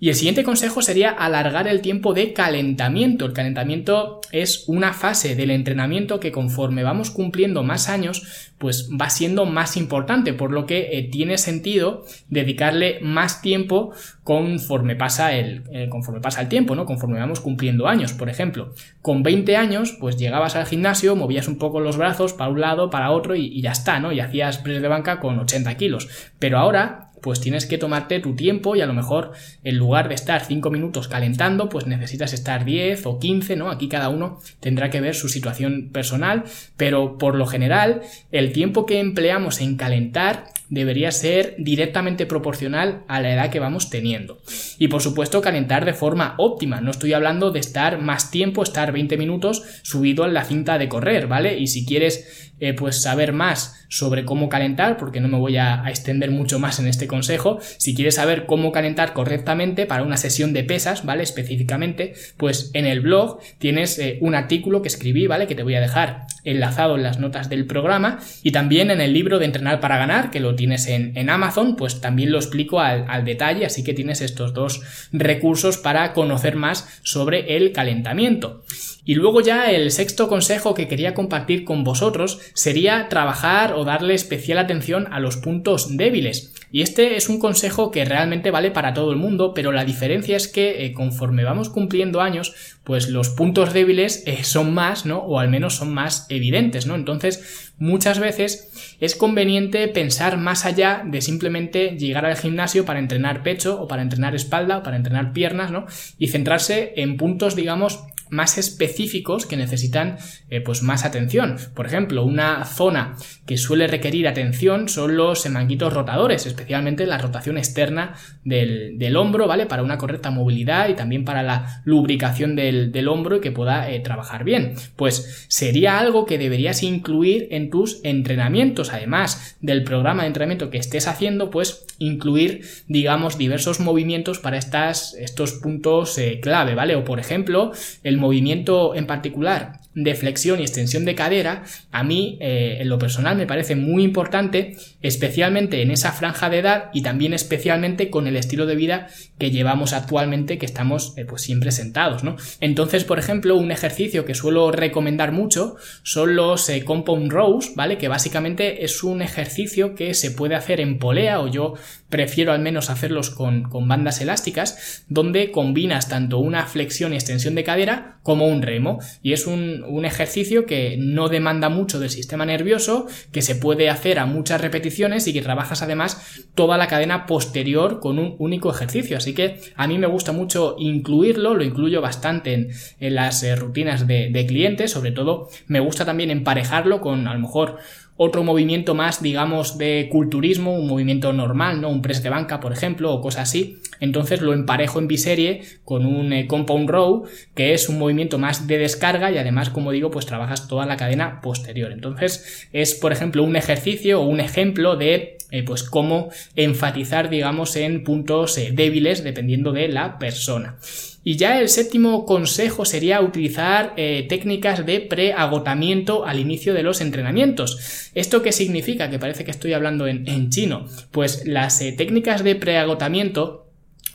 Y 0.00 0.10
el 0.10 0.14
siguiente 0.14 0.44
consejo 0.44 0.80
sería 0.80 1.10
alargar 1.10 1.66
el 1.66 1.80
tiempo 1.80 2.14
de 2.14 2.32
calentamiento. 2.32 3.26
El 3.26 3.32
calentamiento 3.32 4.20
es 4.30 4.64
una 4.68 4.92
fase 4.92 5.34
del 5.34 5.50
entrenamiento 5.50 6.20
que 6.20 6.30
conforme 6.30 6.84
vamos 6.84 7.10
cumpliendo 7.10 7.64
más 7.64 7.88
años, 7.88 8.50
pues 8.58 8.90
va 8.90 9.10
siendo 9.10 9.44
más 9.44 9.76
importante, 9.76 10.34
por 10.34 10.52
lo 10.52 10.66
que 10.66 10.98
eh, 10.98 11.08
tiene 11.10 11.36
sentido 11.36 12.04
dedicarle 12.28 13.00
más 13.02 13.42
tiempo 13.42 13.92
conforme 14.22 14.94
pasa 14.94 15.32
el, 15.32 15.64
eh, 15.72 15.88
conforme 15.88 16.20
pasa 16.20 16.42
el 16.42 16.48
tiempo, 16.48 16.76
¿no? 16.76 16.86
Conforme 16.86 17.18
vamos 17.18 17.40
cumpliendo 17.40 17.88
años. 17.88 18.12
Por 18.12 18.28
ejemplo, 18.28 18.74
con 19.02 19.24
20 19.24 19.56
años, 19.56 19.96
pues 19.98 20.16
llegabas 20.16 20.54
al 20.54 20.66
gimnasio, 20.66 21.16
movías 21.16 21.48
un 21.48 21.58
poco 21.58 21.80
los 21.80 21.96
brazos 21.96 22.34
para 22.34 22.50
un 22.50 22.60
lado, 22.60 22.90
para 22.90 23.10
otro 23.10 23.34
y, 23.34 23.46
y 23.46 23.62
ya 23.62 23.72
está, 23.72 23.98
¿no? 23.98 24.12
Y 24.12 24.20
hacías 24.20 24.58
press 24.58 24.80
de 24.80 24.88
banca 24.88 25.18
con 25.18 25.38
80 25.40 25.76
kilos. 25.76 26.08
Pero 26.38 26.58
ahora 26.58 27.07
pues 27.20 27.40
tienes 27.40 27.66
que 27.66 27.78
tomarte 27.78 28.20
tu 28.20 28.34
tiempo 28.34 28.76
y 28.76 28.80
a 28.80 28.86
lo 28.86 28.94
mejor 28.94 29.32
en 29.64 29.76
lugar 29.76 30.08
de 30.08 30.14
estar 30.14 30.44
5 30.44 30.70
minutos 30.70 31.08
calentando, 31.08 31.68
pues 31.68 31.86
necesitas 31.86 32.32
estar 32.32 32.64
10 32.64 33.06
o 33.06 33.18
15, 33.18 33.56
¿no? 33.56 33.70
Aquí 33.70 33.88
cada 33.88 34.08
uno 34.08 34.40
tendrá 34.60 34.90
que 34.90 35.00
ver 35.00 35.14
su 35.14 35.28
situación 35.28 35.90
personal, 35.92 36.44
pero 36.76 37.18
por 37.18 37.34
lo 37.34 37.46
general 37.46 38.02
el 38.32 38.52
tiempo 38.52 38.86
que 38.86 39.00
empleamos 39.00 39.60
en 39.60 39.76
calentar 39.76 40.46
debería 40.70 41.10
ser 41.10 41.54
directamente 41.58 42.26
proporcional 42.26 43.02
a 43.08 43.20
la 43.20 43.32
edad 43.32 43.50
que 43.50 43.60
vamos 43.60 43.90
teniendo. 43.90 44.38
Y 44.78 44.88
por 44.88 45.02
supuesto 45.02 45.40
calentar 45.40 45.84
de 45.84 45.94
forma 45.94 46.34
óptima, 46.38 46.80
no 46.80 46.90
estoy 46.90 47.14
hablando 47.14 47.50
de 47.50 47.60
estar 47.60 48.00
más 48.00 48.30
tiempo, 48.30 48.62
estar 48.62 48.92
20 48.92 49.16
minutos 49.16 49.62
subido 49.82 50.26
en 50.26 50.34
la 50.34 50.44
cinta 50.44 50.78
de 50.78 50.88
correr, 50.88 51.26
¿vale? 51.26 51.58
Y 51.58 51.68
si 51.68 51.86
quieres 51.86 52.47
eh, 52.60 52.74
pues 52.74 53.00
saber 53.02 53.32
más 53.32 53.86
sobre 53.88 54.24
cómo 54.24 54.48
calentar, 54.48 54.96
porque 54.96 55.20
no 55.20 55.28
me 55.28 55.38
voy 55.38 55.56
a, 55.56 55.84
extender 55.88 56.30
mucho 56.30 56.58
más 56.58 56.78
en 56.78 56.86
este 56.86 57.06
consejo, 57.06 57.58
si 57.78 57.94
quieres 57.94 58.16
saber 58.16 58.46
cómo 58.46 58.72
calentar 58.72 59.12
correctamente 59.12 59.86
para 59.86 60.02
una 60.02 60.16
sesión 60.16 60.52
de 60.52 60.64
pesas, 60.64 61.04
¿vale? 61.04 61.22
Específicamente, 61.22 62.14
pues 62.36 62.70
en 62.74 62.84
el 62.86 63.00
blog 63.00 63.38
tienes 63.58 63.98
eh, 63.98 64.18
un 64.20 64.34
artículo 64.34 64.82
que 64.82 64.88
escribí, 64.88 65.26
¿vale? 65.26 65.46
Que 65.46 65.54
te 65.54 65.62
voy 65.62 65.74
a 65.74 65.80
dejar 65.80 66.26
enlazado 66.44 66.96
en 66.96 67.02
las 67.02 67.18
notas 67.18 67.48
del 67.48 67.66
programa 67.66 68.18
y 68.42 68.52
también 68.52 68.90
en 68.90 69.00
el 69.00 69.12
libro 69.12 69.38
de 69.38 69.46
Entrenar 69.46 69.80
para 69.80 69.98
Ganar, 69.98 70.30
que 70.30 70.40
lo 70.40 70.54
tienes 70.54 70.86
en, 70.86 71.28
Amazon, 71.28 71.76
pues 71.76 72.00
también 72.00 72.32
lo 72.32 72.38
explico 72.38 72.80
al, 72.80 73.04
al 73.08 73.24
detalle, 73.24 73.66
así 73.66 73.84
que 73.84 73.92
tienes 73.92 74.20
estos 74.20 74.54
dos 74.54 74.80
recursos 75.12 75.76
para 75.76 76.12
conocer 76.12 76.56
más 76.56 77.00
sobre 77.02 77.56
el 77.56 77.72
calentamiento. 77.72 78.62
Y 79.04 79.14
luego 79.14 79.40
ya 79.40 79.70
el 79.70 79.90
sexto 79.90 80.28
consejo 80.28 80.74
que 80.74 80.86
quería 80.86 81.14
compartir 81.14 81.64
con 81.64 81.82
vosotros 81.82 82.40
sería 82.54 83.08
trabajar 83.08 83.74
o 83.74 83.84
darle 83.84 84.14
especial 84.14 84.58
atención 84.58 85.08
a 85.12 85.20
los 85.20 85.36
puntos 85.36 85.96
débiles. 85.96 86.54
Y 86.70 86.82
este 86.82 87.16
es 87.16 87.30
un 87.30 87.38
consejo 87.38 87.90
que 87.90 88.04
realmente 88.04 88.50
vale 88.50 88.70
para 88.70 88.92
todo 88.92 89.10
el 89.10 89.16
mundo, 89.16 89.54
pero 89.54 89.72
la 89.72 89.86
diferencia 89.86 90.36
es 90.36 90.48
que 90.48 90.84
eh, 90.84 90.92
conforme 90.92 91.44
vamos 91.44 91.70
cumpliendo 91.70 92.20
años, 92.20 92.54
pues 92.84 93.08
los 93.08 93.30
puntos 93.30 93.72
débiles 93.72 94.22
eh, 94.26 94.44
son 94.44 94.74
más, 94.74 95.06
¿no? 95.06 95.18
O 95.18 95.38
al 95.38 95.48
menos 95.48 95.76
son 95.76 95.94
más 95.94 96.26
evidentes, 96.28 96.86
¿no? 96.86 96.94
Entonces, 96.94 97.72
muchas 97.78 98.18
veces 98.18 98.96
es 99.00 99.14
conveniente 99.14 99.88
pensar 99.88 100.36
más 100.36 100.66
allá 100.66 101.02
de 101.06 101.22
simplemente 101.22 101.96
llegar 101.98 102.26
al 102.26 102.36
gimnasio 102.36 102.84
para 102.84 102.98
entrenar 102.98 103.42
pecho 103.42 103.80
o 103.80 103.88
para 103.88 104.02
entrenar 104.02 104.34
espalda 104.34 104.78
o 104.78 104.82
para 104.82 104.96
entrenar 104.96 105.32
piernas, 105.32 105.70
¿no? 105.70 105.86
Y 106.18 106.28
centrarse 106.28 106.92
en 106.96 107.16
puntos, 107.16 107.56
digamos, 107.56 108.04
más 108.30 108.58
específicos 108.58 109.46
que 109.46 109.56
necesitan 109.56 110.18
eh, 110.50 110.60
pues 110.60 110.82
más 110.82 111.04
atención. 111.04 111.56
Por 111.74 111.86
ejemplo, 111.86 112.24
una 112.24 112.64
zona 112.64 113.16
que 113.46 113.56
suele 113.56 113.86
requerir 113.86 114.28
atención 114.28 114.88
son 114.88 115.16
los 115.16 115.48
manguitos 115.48 115.92
rotadores, 115.92 116.46
especialmente 116.46 117.06
la 117.06 117.18
rotación 117.18 117.58
externa 117.58 118.14
del, 118.44 119.16
hombro, 119.16 119.46
¿vale? 119.46 119.66
Para 119.66 119.82
una 119.82 119.98
correcta 119.98 120.30
movilidad 120.30 120.88
y 120.88 120.94
también 120.94 121.24
para 121.24 121.42
la 121.42 121.82
lubricación 121.84 122.56
del, 122.56 123.08
hombro 123.08 123.36
y 123.36 123.40
que 123.40 123.52
pueda 123.52 123.90
eh, 123.90 124.00
trabajar 124.00 124.44
bien. 124.44 124.74
Pues 124.96 125.46
sería 125.48 125.98
algo 125.98 126.26
que 126.26 126.38
deberías 126.38 126.82
incluir 126.82 127.48
en 127.50 127.70
tus 127.70 128.00
entrenamientos, 128.04 128.92
además 128.92 129.56
del 129.60 129.84
programa 129.84 130.22
de 130.22 130.28
entrenamiento 130.28 130.70
que 130.70 130.78
estés 130.78 131.08
haciendo, 131.08 131.50
pues 131.50 131.86
incluir, 131.98 132.62
digamos, 132.86 133.38
diversos 133.38 133.80
movimientos 133.80 134.38
para 134.38 134.58
estas, 134.58 135.14
estos 135.14 135.54
puntos 135.54 136.16
eh, 136.18 136.40
clave, 136.40 136.74
¿vale? 136.74 136.94
O 136.96 137.04
por 137.04 137.18
ejemplo, 137.18 137.72
el 138.04 138.17
movimiento 138.18 138.94
en 138.94 139.06
particular 139.06 139.80
de 139.94 140.14
flexión 140.14 140.60
y 140.60 140.62
extensión 140.62 141.04
de 141.04 141.14
cadera, 141.14 141.64
a 141.90 142.04
mí 142.04 142.38
eh, 142.40 142.78
en 142.80 142.88
lo 142.88 142.98
personal 142.98 143.36
me 143.36 143.46
parece 143.46 143.74
muy 143.74 144.04
importante, 144.04 144.76
especialmente 145.02 145.82
en 145.82 145.90
esa 145.90 146.12
franja 146.12 146.50
de 146.50 146.58
edad 146.58 146.90
y 146.92 147.02
también 147.02 147.34
especialmente 147.34 148.10
con 148.10 148.26
el 148.26 148.36
estilo 148.36 148.66
de 148.66 148.76
vida 148.76 149.08
que 149.38 149.50
llevamos 149.50 149.92
actualmente, 149.92 150.58
que 150.58 150.66
estamos 150.66 151.14
eh, 151.16 151.24
pues 151.24 151.42
siempre 151.42 151.72
sentados, 151.72 152.22
¿no? 152.22 152.36
Entonces, 152.60 153.04
por 153.04 153.18
ejemplo, 153.18 153.56
un 153.56 153.72
ejercicio 153.72 154.24
que 154.24 154.34
suelo 154.34 154.70
recomendar 154.70 155.32
mucho 155.32 155.76
son 156.02 156.36
los 156.36 156.68
eh, 156.68 156.84
compound 156.84 157.32
rows, 157.32 157.74
¿vale? 157.74 157.98
Que 157.98 158.08
básicamente 158.08 158.84
es 158.84 159.02
un 159.02 159.22
ejercicio 159.22 159.94
que 159.94 160.14
se 160.14 160.30
puede 160.30 160.54
hacer 160.54 160.80
en 160.80 160.98
polea 160.98 161.40
o 161.40 161.48
yo 161.48 161.74
prefiero 162.08 162.52
al 162.52 162.60
menos 162.60 162.90
hacerlos 162.90 163.30
con, 163.30 163.64
con 163.64 163.88
bandas 163.88 164.20
elásticas, 164.20 165.04
donde 165.08 165.50
combinas 165.50 166.08
tanto 166.08 166.38
una 166.38 166.66
flexión 166.66 167.12
y 167.12 167.16
extensión 167.16 167.54
de 167.54 167.64
cadera 167.64 168.17
como 168.28 168.46
un 168.46 168.60
remo 168.60 168.98
y 169.22 169.32
es 169.32 169.46
un, 169.46 169.82
un 169.88 170.04
ejercicio 170.04 170.66
que 170.66 170.98
no 170.98 171.30
demanda 171.30 171.70
mucho 171.70 171.98
del 171.98 172.10
sistema 172.10 172.44
nervioso, 172.44 173.06
que 173.32 173.40
se 173.40 173.54
puede 173.54 173.88
hacer 173.88 174.18
a 174.18 174.26
muchas 174.26 174.60
repeticiones 174.60 175.26
y 175.26 175.32
que 175.32 175.40
trabajas 175.40 175.80
además 175.80 176.44
toda 176.54 176.76
la 176.76 176.88
cadena 176.88 177.24
posterior 177.24 178.00
con 178.00 178.18
un 178.18 178.36
único 178.38 178.70
ejercicio. 178.70 179.16
Así 179.16 179.32
que 179.32 179.60
a 179.76 179.86
mí 179.86 179.96
me 179.96 180.08
gusta 180.08 180.32
mucho 180.32 180.76
incluirlo, 180.78 181.54
lo 181.54 181.64
incluyo 181.64 182.02
bastante 182.02 182.68
en, 183.00 183.14
las 183.14 183.42
eh, 183.42 183.56
rutinas 183.56 184.06
de, 184.06 184.28
de 184.30 184.46
clientes, 184.46 184.90
sobre 184.90 185.12
todo 185.12 185.48
me 185.66 185.80
gusta 185.80 186.04
también 186.04 186.30
emparejarlo 186.30 187.00
con 187.00 187.28
a 187.28 187.32
lo 187.32 187.40
mejor 187.40 187.78
otro 188.18 188.42
movimiento 188.42 188.94
más, 188.96 189.22
digamos, 189.22 189.78
de 189.78 190.08
culturismo, 190.10 190.76
un 190.76 190.88
movimiento 190.88 191.32
normal, 191.32 191.80
¿no? 191.80 191.88
Un 191.88 192.02
press 192.02 192.22
de 192.22 192.28
banca, 192.28 192.58
por 192.58 192.72
ejemplo, 192.72 193.14
o 193.14 193.20
cosas 193.22 193.42
así. 193.42 193.78
Entonces 194.00 194.42
lo 194.42 194.52
emparejo 194.52 194.98
en 194.98 195.06
biserie 195.06 195.62
con 195.84 196.04
un 196.04 196.32
eh, 196.32 196.48
compound 196.48 196.90
row, 196.90 197.26
que 197.54 197.74
es 197.74 197.88
un 197.88 197.98
movimiento 197.98 198.38
más 198.38 198.66
de 198.66 198.78
descarga 198.78 199.30
y 199.30 199.38
además, 199.38 199.70
como 199.70 199.92
digo, 199.92 200.10
pues 200.10 200.26
trabajas 200.26 200.66
toda 200.66 200.84
la 200.84 200.96
cadena 200.96 201.40
posterior. 201.40 201.92
Entonces 201.92 202.68
es, 202.72 202.94
por 202.94 203.12
ejemplo, 203.12 203.44
un 203.44 203.54
ejercicio 203.54 204.20
o 204.20 204.26
un 204.26 204.40
ejemplo 204.40 204.96
de 204.96 205.37
eh, 205.50 205.62
pues 205.62 205.82
cómo 205.82 206.28
enfatizar, 206.56 207.30
digamos, 207.30 207.74
en 207.76 208.04
puntos 208.04 208.58
eh, 208.58 208.70
débiles 208.72 209.24
dependiendo 209.24 209.72
de 209.72 209.88
la 209.88 210.18
persona. 210.18 210.76
Y 211.24 211.36
ya 211.36 211.58
el 211.60 211.68
séptimo 211.68 212.26
consejo 212.26 212.84
sería 212.84 213.20
utilizar 213.20 213.94
eh, 213.96 214.26
técnicas 214.28 214.84
de 214.84 215.00
preagotamiento 215.00 216.26
al 216.26 216.38
inicio 216.38 216.74
de 216.74 216.82
los 216.82 217.00
entrenamientos. 217.00 218.10
¿Esto 218.14 218.42
qué 218.42 218.52
significa? 218.52 219.10
Que 219.10 219.18
parece 219.18 219.44
que 219.44 219.50
estoy 219.50 219.72
hablando 219.72 220.06
en, 220.06 220.50
chino. 220.50 220.86
Pues 221.10 221.46
las 221.46 221.78
técnicas 221.96 222.44
de 222.44 222.54
preagotamiento 222.54 223.68